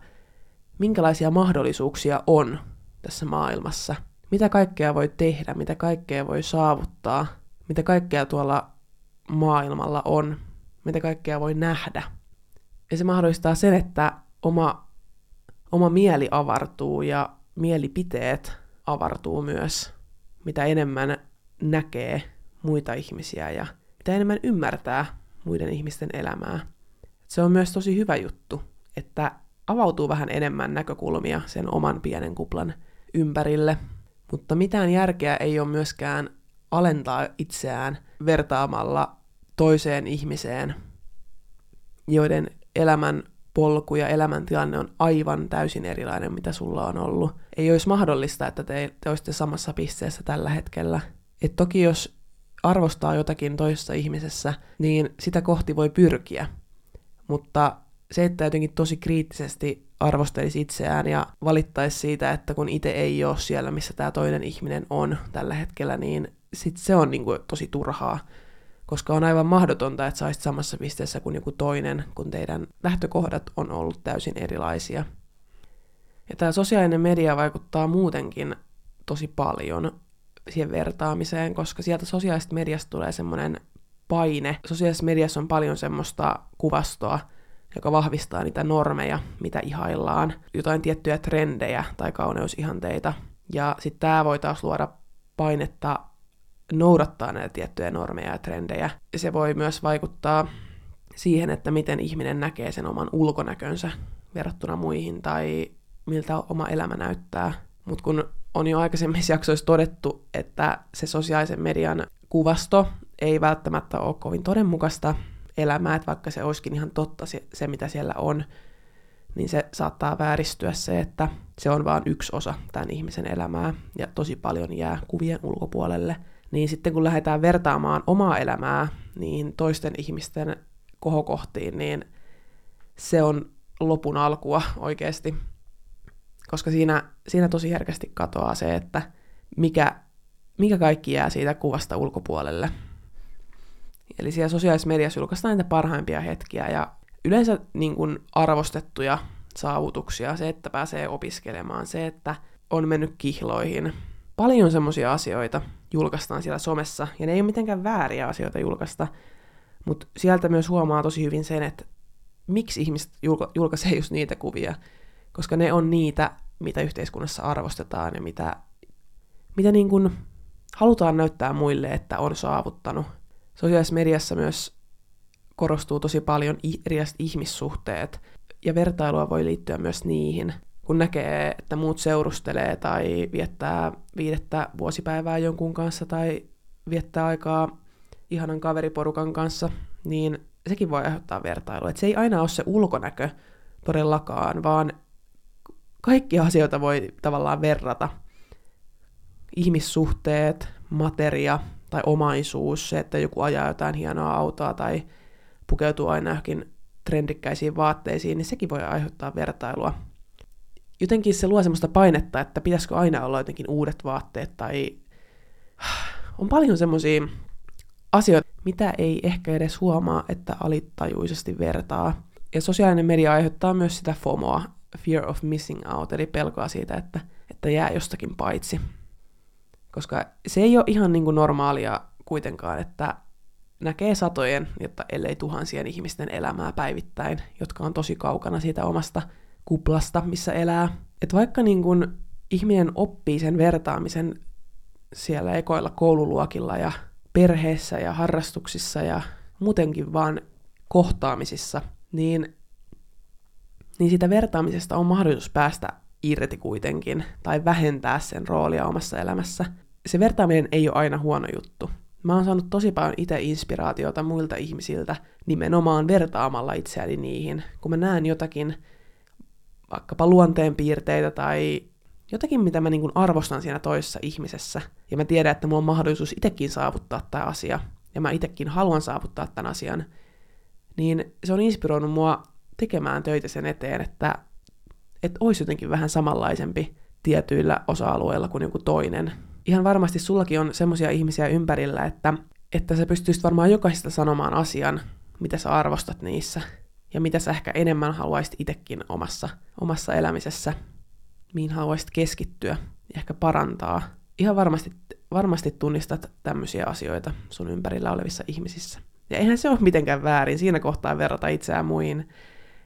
minkälaisia 0.80 1.32
mahdollisuuksia 1.32 2.24
on 2.28 2.60
tässä 3.02 3.26
maailmassa. 3.26 3.96
Mitä 4.32 4.50
kaikkea 4.50 4.94
voi 4.94 5.08
tehdä, 5.18 5.54
mitä 5.54 5.76
kaikkea 5.76 6.28
voi 6.28 6.44
saavuttaa, 6.44 7.26
mitä 7.68 7.84
kaikkea 7.84 8.26
tuolla 8.26 8.73
maailmalla 9.30 10.02
on, 10.06 10.38
mitä 10.84 11.00
kaikkea 11.00 11.40
voi 11.40 11.54
nähdä. 11.54 12.04
Ja 12.92 12.98
se 12.98 13.04
mahdollistaa 13.04 13.56
sen, 13.56 13.74
että 13.74 14.14
oma, 14.42 14.88
oma 15.72 15.90
mieli 15.90 16.28
avartuu 16.32 17.02
ja 17.02 17.30
mielipiteet 17.56 18.58
avartuu 18.86 19.42
myös, 19.42 19.94
mitä 20.46 20.66
enemmän 20.66 21.18
näkee 21.62 22.24
muita 22.62 22.94
ihmisiä 22.94 23.52
ja 23.52 23.66
mitä 23.98 24.16
enemmän 24.16 24.40
ymmärtää 24.44 25.06
muiden 25.46 25.70
ihmisten 25.70 26.10
elämää. 26.14 26.60
Se 27.28 27.42
on 27.42 27.52
myös 27.52 27.74
tosi 27.74 27.98
hyvä 27.98 28.16
juttu, 28.16 28.62
että 28.98 29.32
avautuu 29.68 30.10
vähän 30.10 30.30
enemmän 30.30 30.74
näkökulmia 30.74 31.42
sen 31.46 31.74
oman 31.74 32.02
pienen 32.02 32.36
kuplan 32.36 32.74
ympärille, 33.14 33.78
mutta 34.32 34.56
mitään 34.56 34.90
järkeä 34.90 35.36
ei 35.36 35.60
ole 35.60 35.68
myöskään 35.68 36.30
alentaa 36.74 37.28
itseään 37.38 37.98
vertaamalla 38.26 39.16
toiseen 39.56 40.08
ihmiseen, 40.08 40.76
joiden 42.08 42.48
elämän 42.76 43.24
polku 43.54 43.96
ja 43.96 44.08
elämäntilanne 44.08 44.80
on 44.80 44.90
aivan 45.00 45.50
täysin 45.50 45.86
erilainen, 45.86 46.34
mitä 46.34 46.52
sulla 46.52 46.88
on 46.88 46.98
ollut. 46.98 47.32
Ei 47.58 47.72
olisi 47.72 47.88
mahdollista, 47.88 48.48
että 48.48 48.64
te, 48.64 48.94
te 49.02 49.10
olisitte 49.10 49.34
samassa 49.34 49.74
pisteessä 49.74 50.22
tällä 50.26 50.50
hetkellä. 50.50 51.00
Et 51.42 51.56
toki 51.56 51.82
jos 51.82 52.16
arvostaa 52.64 53.16
jotakin 53.16 53.58
toisessa 53.58 53.94
ihmisessä, 53.94 54.54
niin 54.80 55.10
sitä 55.20 55.42
kohti 55.42 55.76
voi 55.76 55.90
pyrkiä. 55.90 56.48
Mutta 57.28 57.78
se, 58.12 58.26
että 58.26 58.44
jotenkin 58.44 58.74
tosi 58.74 58.98
kriittisesti 58.98 59.88
arvostelisi 60.00 60.62
itseään 60.62 61.08
ja 61.08 61.28
valittaisi 61.44 62.00
siitä, 62.00 62.32
että 62.32 62.54
kun 62.54 62.70
itse 62.70 62.92
ei 62.92 63.24
ole 63.24 63.38
siellä, 63.38 63.72
missä 63.72 63.94
tämä 63.94 64.12
toinen 64.12 64.44
ihminen 64.44 64.86
on 64.90 65.18
tällä 65.32 65.54
hetkellä, 65.54 65.98
niin 65.98 66.28
sit 66.54 66.78
se 66.78 66.96
on 66.96 67.12
niin 67.12 67.26
kuin 67.26 67.40
tosi 67.48 67.68
turhaa 67.68 68.20
koska 68.86 69.14
on 69.14 69.24
aivan 69.24 69.46
mahdotonta, 69.46 70.08
että 70.08 70.18
saisit 70.18 70.44
samassa 70.44 70.78
pisteessä 70.78 71.20
kuin 71.20 71.36
joku 71.36 71.52
toinen, 71.52 72.04
kun 72.16 72.32
teidän 72.32 72.68
lähtökohdat 72.84 73.44
on 73.58 73.72
ollut 73.72 74.04
täysin 74.04 74.34
erilaisia. 74.36 75.06
Ja 76.30 76.36
tämä 76.36 76.52
sosiaalinen 76.52 77.02
media 77.02 77.36
vaikuttaa 77.36 77.88
muutenkin 77.88 78.56
tosi 79.06 79.28
paljon 79.28 79.92
siihen 80.50 80.72
vertaamiseen, 80.72 81.54
koska 81.54 81.84
sieltä 81.84 82.06
sosiaalisesta 82.06 82.54
mediasta 82.56 82.90
tulee 82.90 83.12
semmoinen 83.12 83.62
paine. 84.08 84.60
Sosiaalisessa 84.66 85.06
mediassa 85.06 85.40
on 85.40 85.48
paljon 85.48 85.78
semmoista 85.78 86.40
kuvastoa, 86.58 87.20
joka 87.76 87.92
vahvistaa 87.92 88.44
niitä 88.44 88.64
normeja, 88.64 89.20
mitä 89.40 89.60
ihaillaan, 89.60 90.34
jotain 90.54 90.82
tiettyjä 90.82 91.18
trendejä 91.18 91.84
tai 91.98 92.12
kauneusihanteita. 92.12 93.14
Ja 93.54 93.76
sitten 93.80 94.00
tämä 94.00 94.26
voi 94.26 94.40
taas 94.40 94.64
luoda 94.64 94.88
painetta 95.38 96.00
noudattaa 96.80 97.32
näitä 97.32 97.50
tiettyjä 97.50 97.92
normeja 97.92 98.32
ja 98.32 98.38
trendejä. 98.38 98.90
Se 99.16 99.34
voi 99.34 99.54
myös 99.54 99.84
vaikuttaa 99.84 100.48
siihen, 101.16 101.50
että 101.50 101.72
miten 101.72 102.00
ihminen 102.00 102.40
näkee 102.40 102.72
sen 102.72 102.86
oman 102.86 103.10
ulkonäkönsä 103.12 103.92
verrattuna 104.36 104.76
muihin 104.76 105.22
tai 105.22 105.72
miltä 106.06 106.38
oma 106.38 106.68
elämä 106.68 106.96
näyttää. 106.96 107.54
Mutta 107.86 108.04
kun 108.04 108.24
on 108.54 108.68
jo 108.68 108.80
aikaisemmissa 108.80 109.34
jaksoissa 109.34 109.66
todettu, 109.66 110.28
että 110.34 110.80
se 110.94 111.08
sosiaalisen 111.08 111.62
median 111.62 112.08
kuvasto 112.30 112.88
ei 113.22 113.42
välttämättä 113.42 114.00
ole 114.00 114.16
kovin 114.20 114.44
todenmukaista 114.44 115.16
elämää, 115.58 115.96
että 115.96 116.08
vaikka 116.08 116.32
se 116.32 116.44
olisikin 116.44 116.76
ihan 116.76 116.92
totta 116.92 117.26
se, 117.26 117.44
se 117.54 117.68
mitä 117.68 117.88
siellä 117.88 118.14
on, 118.18 118.44
niin 119.36 119.50
se 119.50 119.66
saattaa 119.74 120.18
vääristyä 120.18 120.74
se, 120.74 121.00
että 121.00 121.28
se 121.60 121.70
on 121.70 121.86
vain 121.86 122.04
yksi 122.06 122.36
osa 122.36 122.54
tämän 122.72 122.90
ihmisen 122.90 123.28
elämää 123.28 123.74
ja 123.98 124.08
tosi 124.16 124.36
paljon 124.36 124.78
jää 124.78 125.00
kuvien 125.08 125.40
ulkopuolelle– 125.44 126.16
niin 126.54 126.70
sitten 126.70 126.94
kun 126.94 127.04
lähdetään 127.04 127.42
vertaamaan 127.42 128.04
omaa 128.08 128.38
elämää 128.38 128.88
niin 129.16 129.54
toisten 129.54 129.94
ihmisten 129.98 130.56
kohokohtiin, 131.00 131.78
niin 131.78 132.06
se 132.98 133.24
on 133.24 133.52
lopun 133.80 134.18
alkua 134.18 134.62
oikeasti. 134.78 135.36
Koska 136.48 136.72
siinä, 136.72 137.04
siinä 137.28 137.50
tosi 137.50 137.72
herkästi 137.72 138.12
katoaa 138.14 138.56
se, 138.56 138.76
että 138.76 139.02
mikä, 139.58 139.96
mikä 140.58 140.78
kaikki 140.78 141.12
jää 141.12 141.30
siitä 141.30 141.54
kuvasta 141.54 141.98
ulkopuolelle. 141.98 142.70
Eli 144.20 144.32
siellä 144.32 144.50
sosiaalisessa 144.50 144.88
mediassa 144.88 145.20
julkaistaan 145.20 145.58
niitä 145.58 145.70
parhaimpia 145.70 146.22
hetkiä 146.22 146.70
ja 146.70 146.92
yleensä 147.26 147.60
niin 147.74 147.96
kuin 147.96 148.20
arvostettuja 148.36 149.18
saavutuksia, 149.58 150.36
se, 150.36 150.50
että 150.50 150.70
pääsee 150.70 151.08
opiskelemaan, 151.08 151.88
se, 151.88 152.08
että 152.08 152.36
on 152.70 152.88
mennyt 152.88 153.16
kihloihin, 153.18 153.94
paljon 154.36 154.72
semmoisia 154.72 155.14
asioita 155.14 155.62
julkaistaan 155.94 156.44
siellä 156.44 156.60
somessa, 156.60 157.08
ja 157.20 157.26
ne 157.26 157.34
ei 157.34 157.42
ole 157.42 157.46
mitenkään 157.46 157.84
vääriä 157.84 158.28
asioita 158.28 158.60
julkaista, 158.60 159.08
mutta 159.86 160.08
sieltä 160.18 160.50
myös 160.50 160.70
huomaa 160.70 161.04
tosi 161.04 161.24
hyvin 161.24 161.44
sen, 161.44 161.64
että 161.64 161.86
miksi 162.48 162.82
ihmiset 162.82 163.12
julka- 163.22 163.52
julkaisee 163.56 163.96
just 163.96 164.12
niitä 164.12 164.36
kuvia, 164.36 164.76
koska 165.32 165.58
ne 165.58 165.74
on 165.74 165.90
niitä, 165.90 166.32
mitä 166.60 166.82
yhteiskunnassa 166.82 167.44
arvostetaan 167.44 168.12
ja 168.16 168.22
mitä, 168.22 168.56
mitä 169.58 169.72
niin 169.72 169.90
kuin 169.90 170.10
halutaan 170.76 171.18
näyttää 171.18 171.54
muille, 171.54 171.88
että 171.88 172.20
on 172.20 172.36
saavuttanut. 172.36 173.06
Sosiaalisessa 173.56 173.94
mediassa 173.94 174.36
myös 174.36 174.78
korostuu 175.56 176.00
tosi 176.00 176.22
paljon 176.22 176.58
erilaiset 176.86 177.16
ihmissuhteet, 177.20 178.22
ja 178.66 178.76
vertailua 178.76 179.30
voi 179.30 179.46
liittyä 179.46 179.78
myös 179.78 180.06
niihin. 180.06 180.54
Kun 180.86 180.98
näkee, 180.98 181.56
että 181.60 181.76
muut 181.76 182.00
seurustelee 182.00 182.76
tai 182.76 183.30
viettää 183.32 183.92
viidettä 184.18 184.70
vuosipäivää 184.78 185.38
jonkun 185.38 185.74
kanssa 185.74 186.06
tai 186.06 186.44
viettää 186.90 187.26
aikaa 187.26 187.78
ihanan 188.30 188.60
kaveriporukan 188.60 189.34
kanssa, 189.34 189.70
niin 190.04 190.40
sekin 190.70 190.90
voi 190.90 191.04
aiheuttaa 191.04 191.44
vertailua. 191.44 191.90
Et 191.90 191.98
se 191.98 192.06
ei 192.06 192.16
aina 192.16 192.40
ole 192.40 192.50
se 192.50 192.64
ulkonäkö 192.66 193.30
todellakaan, 193.86 194.64
vaan 194.64 194.94
kaikki 196.02 196.40
asioita 196.40 196.82
voi 196.82 197.14
tavallaan 197.22 197.62
verrata. 197.62 198.10
Ihmissuhteet, 199.56 200.68
materia 200.90 201.60
tai 201.90 202.02
omaisuus, 202.06 202.90
se, 202.90 203.00
että 203.00 203.18
joku 203.18 203.42
ajaa 203.42 203.68
jotain 203.68 203.96
hienoa 203.96 204.34
autoa 204.34 204.74
tai 204.74 205.04
pukeutuu 205.68 206.08
aina 206.08 206.30
johonkin 206.30 206.74
trendikkäisiin 207.06 207.76
vaatteisiin, 207.76 208.38
niin 208.38 208.46
sekin 208.46 208.70
voi 208.70 208.84
aiheuttaa 208.84 209.36
vertailua. 209.36 209.94
Jotenkin 211.04 211.34
se 211.34 211.48
luo 211.48 211.64
semmoista 211.64 211.88
painetta, 211.88 212.40
että 212.40 212.62
pitäisikö 212.62 212.96
aina 212.96 213.26
olla 213.26 213.40
jotenkin 213.40 213.70
uudet 213.70 214.04
vaatteet 214.04 214.58
tai 214.58 214.98
on 216.38 216.50
paljon 216.50 216.78
semmoisia 216.78 217.28
asioita, 218.12 218.50
mitä 218.66 218.94
ei 218.98 219.20
ehkä 219.24 219.54
edes 219.54 219.82
huomaa, 219.82 220.24
että 220.30 220.56
alitajuisesti 220.60 221.60
vertaa. 221.60 222.28
Ja 222.56 222.62
sosiaalinen 222.62 223.06
media 223.06 223.34
aiheuttaa 223.34 223.74
myös 223.74 223.98
sitä 223.98 224.16
FOMOa, 224.22 224.64
fear 224.98 225.30
of 225.30 225.44
missing 225.44 225.82
out, 225.94 226.14
eli 226.14 226.26
pelkoa 226.26 226.68
siitä, 226.68 226.96
että, 226.96 227.20
että 227.52 227.70
jää 227.70 227.90
jostakin 227.90 228.36
paitsi. 228.36 228.82
Koska 229.92 230.26
se 230.48 230.62
ei 230.62 230.78
ole 230.78 230.86
ihan 230.88 231.12
niin 231.12 231.24
kuin 231.24 231.36
normaalia 231.36 232.02
kuitenkaan, 232.26 232.80
että 232.80 233.16
näkee 233.80 234.16
satojen, 234.16 234.68
jotta 234.80 235.06
ellei 235.12 235.36
tuhansien 235.36 235.88
ihmisten 235.88 236.30
elämää 236.30 236.72
päivittäin, 236.72 237.42
jotka 237.60 237.84
on 237.84 237.94
tosi 237.94 238.16
kaukana 238.16 238.60
siitä 238.60 238.86
omasta 238.86 239.22
kuplasta, 239.66 240.22
missä 240.26 240.54
elää. 240.54 240.98
Et 241.22 241.34
vaikka 241.34 241.64
niin 241.64 241.84
kun 241.84 242.18
ihminen 242.52 242.92
oppii 242.96 243.40
sen 243.40 243.58
vertaamisen 243.58 244.40
siellä 245.14 245.54
ekoilla 245.54 245.90
koululuokilla 245.90 246.78
ja 246.78 246.92
perheessä 247.34 248.00
ja 248.00 248.14
harrastuksissa 248.14 249.02
ja 249.02 249.22
muutenkin 249.60 250.14
vaan 250.14 250.42
kohtaamisissa, 250.88 251.82
niin, 252.12 252.56
niin 254.00 254.10
siitä 254.10 254.30
vertaamisesta 254.30 254.98
on 254.98 255.06
mahdollisuus 255.06 255.50
päästä 255.50 255.88
irti 256.24 256.58
kuitenkin 256.58 257.24
tai 257.44 257.66
vähentää 257.66 258.20
sen 258.20 258.48
roolia 258.48 258.86
omassa 258.86 259.20
elämässä. 259.20 259.66
Se 260.06 260.20
vertaaminen 260.20 260.68
ei 260.72 260.90
ole 260.90 260.98
aina 260.98 261.18
huono 261.18 261.48
juttu. 261.56 261.90
Mä 262.24 262.36
oon 262.36 262.46
saanut 262.46 262.70
tosi 262.70 262.92
paljon 262.92 263.14
itse 263.18 263.42
inspiraatiota 263.42 264.24
muilta 264.24 264.56
ihmisiltä 264.56 265.16
nimenomaan 265.46 266.08
vertaamalla 266.08 266.74
itseäni 266.74 267.18
niihin. 267.18 267.64
Kun 267.82 267.90
mä 267.90 267.98
näen 267.98 268.26
jotakin, 268.26 268.76
vaikkapa 269.94 270.28
luonteenpiirteitä 270.28 271.32
tai 271.32 271.84
jotakin, 272.32 272.62
mitä 272.62 272.82
mä 272.82 272.90
niin 272.90 273.12
arvostan 273.16 273.62
siinä 273.62 273.80
toisessa 273.80 274.20
ihmisessä, 274.22 274.82
ja 275.12 275.18
mä 275.18 275.26
tiedän, 275.26 275.52
että 275.52 275.68
mulla 275.68 275.78
on 275.78 275.84
mahdollisuus 275.84 276.32
itsekin 276.32 276.70
saavuttaa 276.70 277.28
tämä 277.32 277.44
asia, 277.44 277.80
ja 278.16 278.22
mä 278.22 278.32
itsekin 278.32 278.68
haluan 278.68 279.02
saavuttaa 279.02 279.48
tämän 279.48 279.72
asian, 279.72 280.06
niin 280.98 281.34
se 281.44 281.54
on 281.54 281.62
inspiroinut 281.62 282.12
mua 282.12 282.44
tekemään 282.78 283.24
töitä 283.24 283.48
sen 283.48 283.66
eteen, 283.66 284.02
että, 284.02 284.36
että 285.24 285.38
olisi 285.40 285.64
jotenkin 285.64 285.90
vähän 285.90 286.10
samanlaisempi 286.10 286.96
tietyillä 287.24 287.80
osa-alueilla 287.88 288.48
kuin 288.48 288.62
joku 288.62 288.80
toinen, 288.80 289.32
ihan 289.66 289.84
varmasti 289.84 290.20
sullakin 290.20 290.60
on 290.60 290.74
semmoisia 290.74 291.10
ihmisiä 291.10 291.48
ympärillä, 291.48 292.06
että, 292.06 292.34
että 292.74 292.96
sä 292.96 293.06
pystyisit 293.06 293.44
varmaan 293.44 293.72
jokaisesta 293.72 294.10
sanomaan 294.10 294.54
asian, 294.54 295.02
mitä 295.40 295.58
sä 295.58 295.70
arvostat 295.70 296.22
niissä, 296.22 296.62
ja 297.14 297.22
mitä 297.22 297.40
sä 297.40 297.52
ehkä 297.52 297.72
enemmän 297.72 298.14
haluaisit 298.14 298.56
itsekin 298.60 299.04
omassa, 299.10 299.50
omassa 299.82 300.14
elämisessä, 300.14 300.74
mihin 301.54 301.72
haluaisit 301.72 302.12
keskittyä 302.12 302.78
ja 303.14 303.20
ehkä 303.20 303.34
parantaa. 303.34 304.02
Ihan 304.38 304.56
varmasti, 304.56 304.92
varmasti 305.32 305.72
tunnistat 305.72 306.32
tämmöisiä 306.44 306.86
asioita 306.86 307.32
sun 307.50 307.70
ympärillä 307.70 308.12
olevissa 308.12 308.44
ihmisissä. 308.48 309.00
Ja 309.30 309.38
eihän 309.38 309.58
se 309.58 309.70
ole 309.70 309.78
mitenkään 309.82 310.24
väärin 310.24 310.60
siinä 310.60 310.80
kohtaa 310.80 311.18
verrata 311.18 311.48
itseään 311.48 311.86
muihin, 311.86 312.30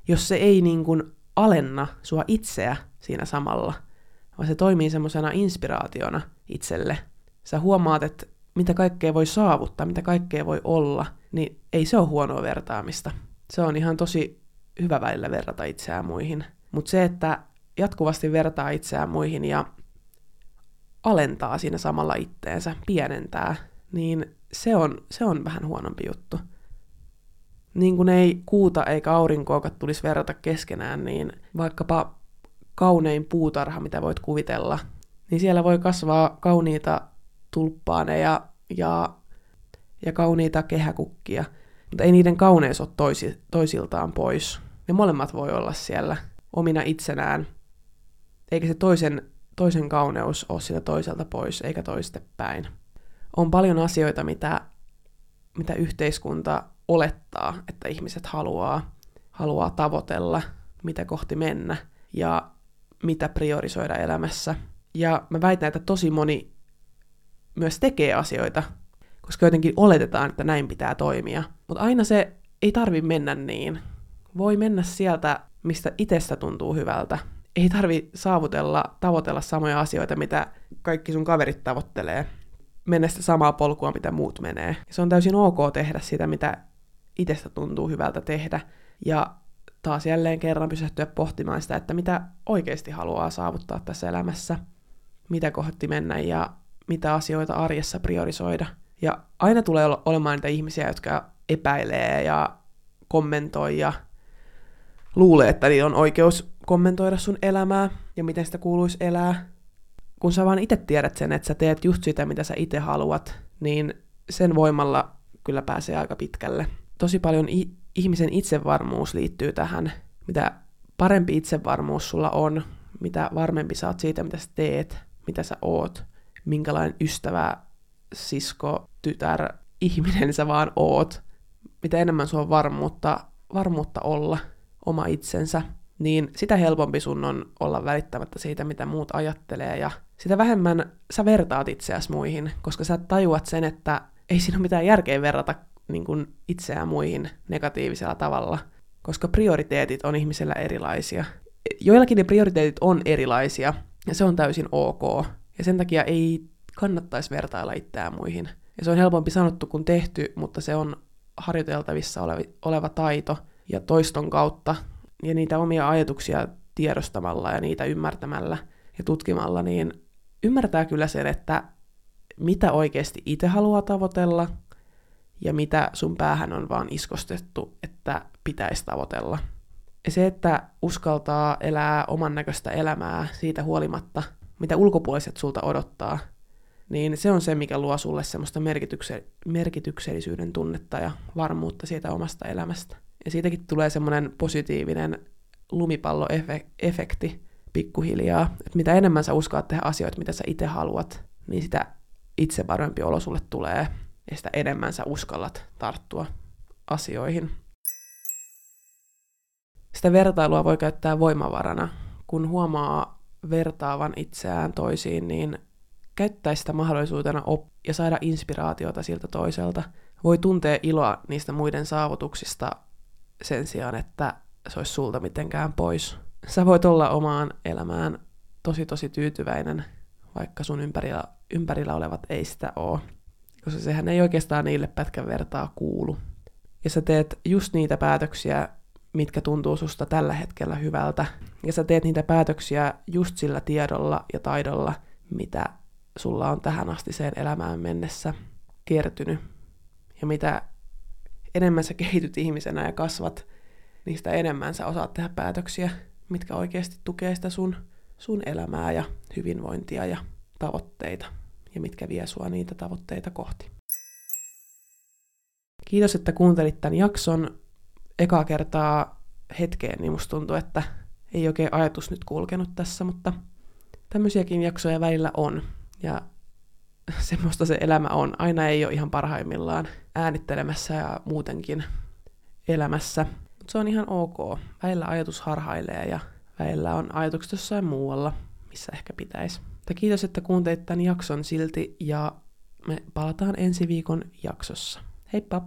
jos 0.07 0.27
se 0.27 0.35
ei 0.35 0.61
niin 0.61 0.83
kuin 0.83 1.03
alenna 1.35 1.87
sua 2.03 2.23
itseä 2.27 2.75
siinä 2.99 3.25
samalla– 3.25 3.73
vaan 4.37 4.47
se 4.47 4.55
toimii 4.55 4.89
semmoisena 4.89 5.31
inspiraationa 5.33 6.21
itselle. 6.47 6.97
Sä 7.43 7.59
huomaat, 7.59 8.03
että 8.03 8.25
mitä 8.55 8.73
kaikkea 8.73 9.13
voi 9.13 9.25
saavuttaa, 9.25 9.85
mitä 9.85 10.01
kaikkea 10.01 10.45
voi 10.45 10.61
olla, 10.63 11.05
niin 11.31 11.61
ei 11.73 11.85
se 11.85 11.97
ole 11.97 12.07
huonoa 12.07 12.41
vertaamista. 12.41 13.11
Se 13.49 13.61
on 13.61 13.75
ihan 13.75 13.97
tosi 13.97 14.41
hyvä 14.81 15.01
välillä 15.01 15.31
verrata 15.31 15.63
itseään 15.63 16.05
muihin. 16.05 16.45
Mutta 16.71 16.91
se, 16.91 17.03
että 17.03 17.39
jatkuvasti 17.77 18.31
vertaa 18.31 18.69
itseään 18.69 19.09
muihin 19.09 19.45
ja 19.45 19.65
alentaa 21.03 21.57
siinä 21.57 21.77
samalla 21.77 22.15
itteensä, 22.15 22.75
pienentää, 22.85 23.55
niin 23.91 24.35
se 24.51 24.75
on, 24.75 24.97
se 25.11 25.25
on 25.25 25.43
vähän 25.45 25.67
huonompi 25.67 26.03
juttu. 26.07 26.39
Niin 27.73 27.95
kuin 27.95 28.09
ei 28.09 28.43
kuuta 28.45 28.83
eikä 28.83 29.11
aurinkoa 29.11 29.69
tulisi 29.79 30.03
verrata 30.03 30.33
keskenään, 30.33 31.05
niin 31.05 31.31
vaikkapa 31.57 32.15
kaunein 32.75 33.25
puutarha, 33.25 33.79
mitä 33.79 34.01
voit 34.01 34.19
kuvitella, 34.19 34.79
niin 35.31 35.41
siellä 35.41 35.63
voi 35.63 35.79
kasvaa 35.79 36.37
kauniita 36.41 37.01
tulppaaneja 37.51 38.41
ja, 38.77 39.15
ja 40.05 40.11
kauniita 40.13 40.63
kehäkukkia, 40.63 41.45
mutta 41.91 42.03
ei 42.03 42.11
niiden 42.11 42.37
kauneus 42.37 42.81
ole 42.81 42.89
toisi, 42.97 43.41
toisiltaan 43.51 44.11
pois. 44.11 44.59
Ne 44.87 44.93
molemmat 44.93 45.33
voi 45.33 45.51
olla 45.51 45.73
siellä 45.73 46.17
omina 46.53 46.81
itsenään, 46.81 47.47
eikä 48.51 48.67
se 48.67 48.73
toisen, 48.73 49.21
toisen 49.55 49.89
kauneus 49.89 50.45
ole 50.49 50.61
sitä 50.61 50.81
toiselta 50.81 51.25
pois, 51.25 51.61
eikä 51.61 51.83
päin. 52.37 52.67
On 53.37 53.51
paljon 53.51 53.79
asioita, 53.79 54.23
mitä, 54.23 54.61
mitä 55.57 55.73
yhteiskunta 55.73 56.63
olettaa, 56.87 57.57
että 57.67 57.87
ihmiset 57.87 58.25
haluaa, 58.25 58.95
haluaa 59.31 59.69
tavoitella, 59.69 60.41
mitä 60.83 61.05
kohti 61.05 61.35
mennä. 61.35 61.77
Ja 62.13 62.51
mitä 63.03 63.29
priorisoida 63.29 63.95
elämässä. 63.95 64.55
Ja 64.93 65.27
mä 65.29 65.41
väitän, 65.41 65.67
että 65.67 65.79
tosi 65.79 66.11
moni 66.11 66.53
myös 67.55 67.79
tekee 67.79 68.13
asioita, 68.13 68.63
koska 69.27 69.45
jotenkin 69.45 69.73
oletetaan, 69.77 70.29
että 70.29 70.43
näin 70.43 70.67
pitää 70.67 70.95
toimia. 70.95 71.43
Mutta 71.67 71.83
aina 71.83 72.03
se 72.03 72.33
ei 72.61 72.71
tarvi 72.71 73.01
mennä 73.01 73.35
niin. 73.35 73.79
Voi 74.37 74.57
mennä 74.57 74.83
sieltä, 74.83 75.39
mistä 75.63 75.91
itsestä 75.97 76.35
tuntuu 76.35 76.73
hyvältä. 76.73 77.17
Ei 77.55 77.69
tarvi 77.69 78.09
saavutella, 78.15 78.83
tavoitella 78.99 79.41
samoja 79.41 79.79
asioita, 79.79 80.15
mitä 80.15 80.47
kaikki 80.81 81.11
sun 81.11 81.23
kaverit 81.23 81.63
tavoittelee. 81.63 82.25
Mennä 82.85 83.07
sitä 83.07 83.21
samaa 83.21 83.53
polkua, 83.53 83.91
mitä 83.91 84.11
muut 84.11 84.39
menee. 84.39 84.75
Se 84.89 85.01
on 85.01 85.09
täysin 85.09 85.35
ok 85.35 85.57
tehdä 85.73 85.99
sitä, 85.99 86.27
mitä 86.27 86.57
itsestä 87.19 87.49
tuntuu 87.49 87.89
hyvältä 87.89 88.21
tehdä. 88.21 88.59
Ja 89.05 89.35
taas 89.81 90.05
jälleen 90.05 90.39
kerran 90.39 90.69
pysähtyä 90.69 91.05
pohtimaan 91.05 91.61
sitä, 91.61 91.75
että 91.75 91.93
mitä 91.93 92.21
oikeasti 92.45 92.91
haluaa 92.91 93.29
saavuttaa 93.29 93.79
tässä 93.85 94.09
elämässä, 94.09 94.59
mitä 95.29 95.51
kohti 95.51 95.87
mennä 95.87 96.19
ja 96.19 96.49
mitä 96.87 97.13
asioita 97.13 97.53
arjessa 97.53 97.99
priorisoida. 97.99 98.65
Ja 99.01 99.17
aina 99.39 99.61
tulee 99.61 99.85
olemaan 100.05 100.35
niitä 100.35 100.47
ihmisiä, 100.47 100.87
jotka 100.87 101.29
epäilee 101.49 102.23
ja 102.23 102.57
kommentoi 103.07 103.77
ja 103.77 103.93
luulee, 105.15 105.49
että 105.49 105.69
niillä 105.69 105.85
on 105.85 105.95
oikeus 105.95 106.51
kommentoida 106.65 107.17
sun 107.17 107.37
elämää 107.41 107.89
ja 108.15 108.23
miten 108.23 108.45
sitä 108.45 108.57
kuuluisi 108.57 108.97
elää. 108.99 109.49
Kun 110.19 110.31
sä 110.31 110.45
vaan 110.45 110.59
itse 110.59 110.77
tiedät 110.77 111.17
sen, 111.17 111.31
että 111.31 111.47
sä 111.47 111.55
teet 111.55 111.85
just 111.85 112.03
sitä, 112.03 112.25
mitä 112.25 112.43
sä 112.43 112.53
itse 112.57 112.79
haluat, 112.79 113.39
niin 113.59 113.93
sen 114.29 114.55
voimalla 114.55 115.11
kyllä 115.43 115.61
pääsee 115.61 115.97
aika 115.97 116.15
pitkälle. 116.15 116.67
Tosi 116.97 117.19
paljon 117.19 117.47
ihmisen 117.95 118.33
itsevarmuus 118.33 119.13
liittyy 119.13 119.53
tähän. 119.53 119.91
Mitä 120.27 120.51
parempi 120.97 121.37
itsevarmuus 121.37 122.09
sulla 122.09 122.29
on, 122.29 122.63
mitä 122.99 123.29
varmempi 123.35 123.75
sä 123.75 123.87
oot 123.87 123.99
siitä, 123.99 124.23
mitä 124.23 124.37
sä 124.37 124.49
teet, 124.55 124.97
mitä 125.27 125.43
sä 125.43 125.57
oot, 125.61 126.03
minkälainen 126.45 126.95
ystävä, 127.01 127.57
sisko, 128.13 128.89
tytär, 129.01 129.53
ihminen 129.81 130.33
sä 130.33 130.47
vaan 130.47 130.71
oot, 130.75 131.21
mitä 131.83 131.97
enemmän 131.97 132.27
sulla 132.27 132.43
on 132.43 132.49
varmuutta, 132.49 133.19
varmuutta 133.53 134.01
olla 134.01 134.37
oma 134.85 135.05
itsensä, 135.05 135.61
niin 135.99 136.31
sitä 136.35 136.55
helpompi 136.55 136.99
sun 136.99 137.25
on 137.25 137.51
olla 137.59 137.85
välittämättä 137.85 138.39
siitä, 138.39 138.63
mitä 138.63 138.85
muut 138.85 139.09
ajattelee, 139.13 139.77
ja 139.77 139.91
sitä 140.17 140.37
vähemmän 140.37 140.91
sä 141.11 141.25
vertaat 141.25 141.67
itseäsi 141.67 142.11
muihin, 142.11 142.51
koska 142.61 142.83
sä 142.83 142.97
tajuat 142.97 143.45
sen, 143.45 143.63
että 143.63 144.01
ei 144.29 144.39
siinä 144.39 144.57
ole 144.57 144.61
mitään 144.61 144.85
järkeä 144.85 145.21
verrata 145.21 145.55
niin 145.87 146.05
kuin 146.05 146.33
itseään 146.47 146.87
muihin 146.87 147.29
negatiivisella 147.47 148.15
tavalla, 148.15 148.57
koska 149.01 149.27
prioriteetit 149.27 150.05
on 150.05 150.15
ihmisellä 150.15 150.53
erilaisia. 150.53 151.25
joillakin 151.81 152.17
ne 152.17 152.23
prioriteetit 152.23 152.75
on 152.81 153.01
erilaisia, 153.05 153.73
ja 154.07 154.15
se 154.15 154.23
on 154.23 154.35
täysin 154.35 154.65
ok. 154.71 155.25
Ja 155.57 155.63
sen 155.63 155.77
takia 155.77 156.03
ei 156.03 156.49
kannattaisi 156.79 157.29
vertailla 157.29 157.73
itseään 157.73 158.15
muihin. 158.15 158.49
Ja 158.77 158.85
se 158.85 158.91
on 158.91 158.97
helpompi 158.97 159.31
sanottu 159.31 159.67
kuin 159.67 159.85
tehty, 159.85 160.33
mutta 160.35 160.61
se 160.61 160.75
on 160.75 160.95
harjoiteltavissa 161.37 162.21
oleva, 162.21 162.41
oleva 162.65 162.89
taito 162.89 163.37
ja 163.69 163.79
toiston 163.79 164.29
kautta 164.29 164.75
ja 165.23 165.33
niitä 165.33 165.59
omia 165.59 165.89
ajatuksia 165.89 166.47
tiedostamalla 166.75 167.51
ja 167.51 167.61
niitä 167.61 167.85
ymmärtämällä 167.85 168.57
ja 168.97 169.03
tutkimalla, 169.03 169.63
niin 169.63 169.93
ymmärtää 170.43 170.85
kyllä 170.85 171.07
sen, 171.07 171.27
että 171.27 171.63
mitä 172.39 172.71
oikeasti 172.71 173.21
itse 173.25 173.47
haluaa 173.47 173.81
tavoitella 173.81 174.47
ja 175.41 175.53
mitä 175.53 175.89
sun 175.93 176.15
päähän 176.17 176.53
on 176.53 176.69
vaan 176.69 176.87
iskostettu, 176.91 177.77
että 177.83 178.25
pitäisi 178.43 178.85
tavoitella. 178.85 179.39
Ja 180.05 180.11
se, 180.11 180.27
että 180.27 180.63
uskaltaa 180.81 181.57
elää 181.59 182.05
oman 182.07 182.35
näköistä 182.35 182.71
elämää 182.71 183.27
siitä 183.31 183.63
huolimatta, 183.63 184.23
mitä 184.59 184.77
ulkopuoliset 184.77 185.37
sulta 185.37 185.61
odottaa, 185.61 186.19
niin 186.89 187.17
se 187.17 187.31
on 187.31 187.41
se, 187.41 187.55
mikä 187.55 187.77
luo 187.77 187.97
sulle 187.97 188.23
semmoista 188.23 188.59
merkitykse- 188.59 189.23
merkityksellisyyden 189.45 190.53
tunnetta 190.53 190.99
ja 190.99 191.11
varmuutta 191.35 191.87
siitä 191.87 192.11
omasta 192.11 192.47
elämästä. 192.47 192.97
Ja 193.25 193.31
siitäkin 193.31 193.67
tulee 193.67 193.89
semmoinen 193.89 194.33
positiivinen 194.37 195.25
lumipalloefekti 195.71 197.47
pikkuhiljaa, 197.73 198.55
että 198.65 198.77
mitä 198.77 198.93
enemmän 198.93 199.23
sä 199.23 199.33
uskallat 199.33 199.67
tehdä 199.67 199.81
asioita, 199.85 200.17
mitä 200.17 200.31
sä 200.31 200.43
itse 200.47 200.65
haluat, 200.65 201.25
niin 201.47 201.63
sitä 201.63 201.85
itse 202.37 202.67
varmempi 202.67 203.01
olo 203.01 203.19
sulle 203.19 203.39
tulee, 203.49 203.87
ja 204.31 204.37
sitä 204.37 204.49
enemmän 204.53 204.93
sä 204.93 205.03
uskallat 205.05 205.65
tarttua 205.79 206.25
asioihin. 206.89 207.51
Sitä 209.95 210.11
vertailua 210.11 210.63
voi 210.63 210.77
käyttää 210.77 211.19
voimavarana. 211.19 211.89
Kun 212.27 212.49
huomaa 212.49 213.23
vertaavan 213.49 214.13
itseään 214.15 214.73
toisiin, 214.73 215.27
niin 215.27 215.59
käyttäisi 216.17 216.59
sitä 216.59 216.73
mahdollisuutena 216.73 217.41
op- 217.45 217.67
ja 217.87 217.93
saada 217.93 218.17
inspiraatiota 218.21 219.03
siltä 219.03 219.27
toiselta. 219.27 219.83
Voi 220.23 220.37
tuntea 220.37 220.79
iloa 220.83 221.21
niistä 221.27 221.51
muiden 221.51 221.85
saavutuksista 221.85 222.71
sen 223.41 223.67
sijaan, 223.67 223.95
että 223.95 224.33
se 224.67 224.79
olisi 224.79 224.93
sulta 224.93 225.19
mitenkään 225.19 225.73
pois. 225.73 226.17
Sä 226.47 226.65
voit 226.65 226.85
olla 226.85 227.09
omaan 227.09 227.53
elämään 227.65 228.19
tosi 228.63 228.85
tosi 228.85 229.09
tyytyväinen, 229.09 229.85
vaikka 230.35 230.63
sun 230.63 230.79
ympärillä, 230.79 231.23
ympärillä 231.53 231.95
olevat 231.95 232.25
ei 232.29 232.45
sitä 232.45 232.73
ole. 232.75 232.99
Koska 233.63 233.79
sehän 233.79 234.07
ei 234.07 234.21
oikeastaan 234.21 234.65
niille 234.65 234.87
pätkän 234.87 235.27
vertaa 235.27 235.71
kuulu. 235.75 236.17
Ja 236.83 236.89
sä 236.89 237.01
teet 237.01 237.39
just 237.45 237.73
niitä 237.73 237.97
päätöksiä, 237.97 238.69
mitkä 239.13 239.41
tuntuu 239.41 239.77
susta 239.77 240.05
tällä 240.05 240.33
hetkellä 240.33 240.75
hyvältä. 240.75 241.25
Ja 241.65 241.73
sä 241.73 241.83
teet 241.83 242.03
niitä 242.03 242.23
päätöksiä 242.23 242.93
just 243.07 243.37
sillä 243.37 243.61
tiedolla 243.61 244.25
ja 244.33 244.39
taidolla, 244.39 244.93
mitä 245.29 245.65
sulla 246.17 246.51
on 246.51 246.61
tähän 246.61 246.89
asti 246.89 247.13
sen 247.13 247.31
elämään 247.35 247.79
mennessä 247.79 248.33
kertynyt. 248.85 249.39
Ja 250.21 250.27
mitä 250.27 250.61
enemmän 251.55 251.83
sä 251.83 251.93
kehityt 251.93 252.37
ihmisenä 252.37 252.85
ja 252.85 252.91
kasvat, 252.91 253.47
niin 254.05 254.17
sitä 254.17 254.31
enemmän 254.31 254.73
sä 254.73 254.87
osaat 254.87 255.13
tehdä 255.13 255.29
päätöksiä, 255.29 255.89
mitkä 256.29 256.55
oikeasti 256.55 256.97
tukee 257.03 257.35
sitä 257.35 257.49
sun, 257.49 257.75
sun 258.17 258.41
elämää 258.45 258.91
ja 258.91 259.03
hyvinvointia 259.35 260.05
ja 260.05 260.17
tavoitteita, 260.59 261.25
ja 261.75 261.81
mitkä 261.81 262.07
vie 262.07 262.27
sua 262.27 262.49
niitä 262.49 262.75
tavoitteita 262.75 263.31
kohti. 263.31 263.71
Kiitos, 265.85 266.15
että 266.15 266.31
kuuntelit 266.31 266.81
tämän 266.81 266.97
jakson. 266.97 267.59
Ekaa 268.19 268.43
kertaa 268.43 269.23
hetkeen, 269.59 270.01
niin 270.01 270.11
musta 270.11 270.29
tuntuu, 270.29 270.55
että 270.55 270.83
ei 271.33 271.47
oikein 271.47 271.73
ajatus 271.73 272.11
nyt 272.11 272.23
kulkenut 272.23 272.69
tässä, 272.75 273.03
mutta 273.03 273.33
tämmöisiäkin 274.09 274.61
jaksoja 274.61 274.99
välillä 274.99 275.31
on. 275.37 275.63
Ja 276.03 276.21
semmoista 277.19 277.65
se 277.65 277.77
elämä 277.81 278.07
on. 278.07 278.33
Aina 278.39 278.67
ei 278.67 278.85
ole 278.85 278.93
ihan 278.93 279.11
parhaimmillaan 279.11 279.87
äänittelemässä 280.15 280.93
ja 280.93 281.19
muutenkin 281.25 281.83
elämässä. 282.67 283.25
Mutta 283.57 283.71
se 283.71 283.77
on 283.77 283.87
ihan 283.87 284.09
ok. 284.09 284.59
Välillä 284.83 285.05
ajatus 285.05 285.41
harhailee 285.41 286.05
ja 286.05 286.19
välillä 286.59 286.95
on 286.95 287.15
ajatukset 287.15 287.51
jossain 287.51 287.85
muualla, 287.85 288.33
missä 288.69 288.91
ehkä 288.95 289.13
pitäisi. 289.13 289.61
Mutta 289.61 289.93
kiitos, 289.93 290.23
että 290.23 290.41
kuuntelit 290.41 290.85
tämän 290.85 291.01
jakson 291.01 291.43
silti 291.43 291.95
ja 291.99 292.31
me 292.87 293.03
palataan 293.13 293.53
ensi 293.57 293.87
viikon 293.87 294.21
jaksossa. 294.43 294.99
Heippa! 295.33 295.61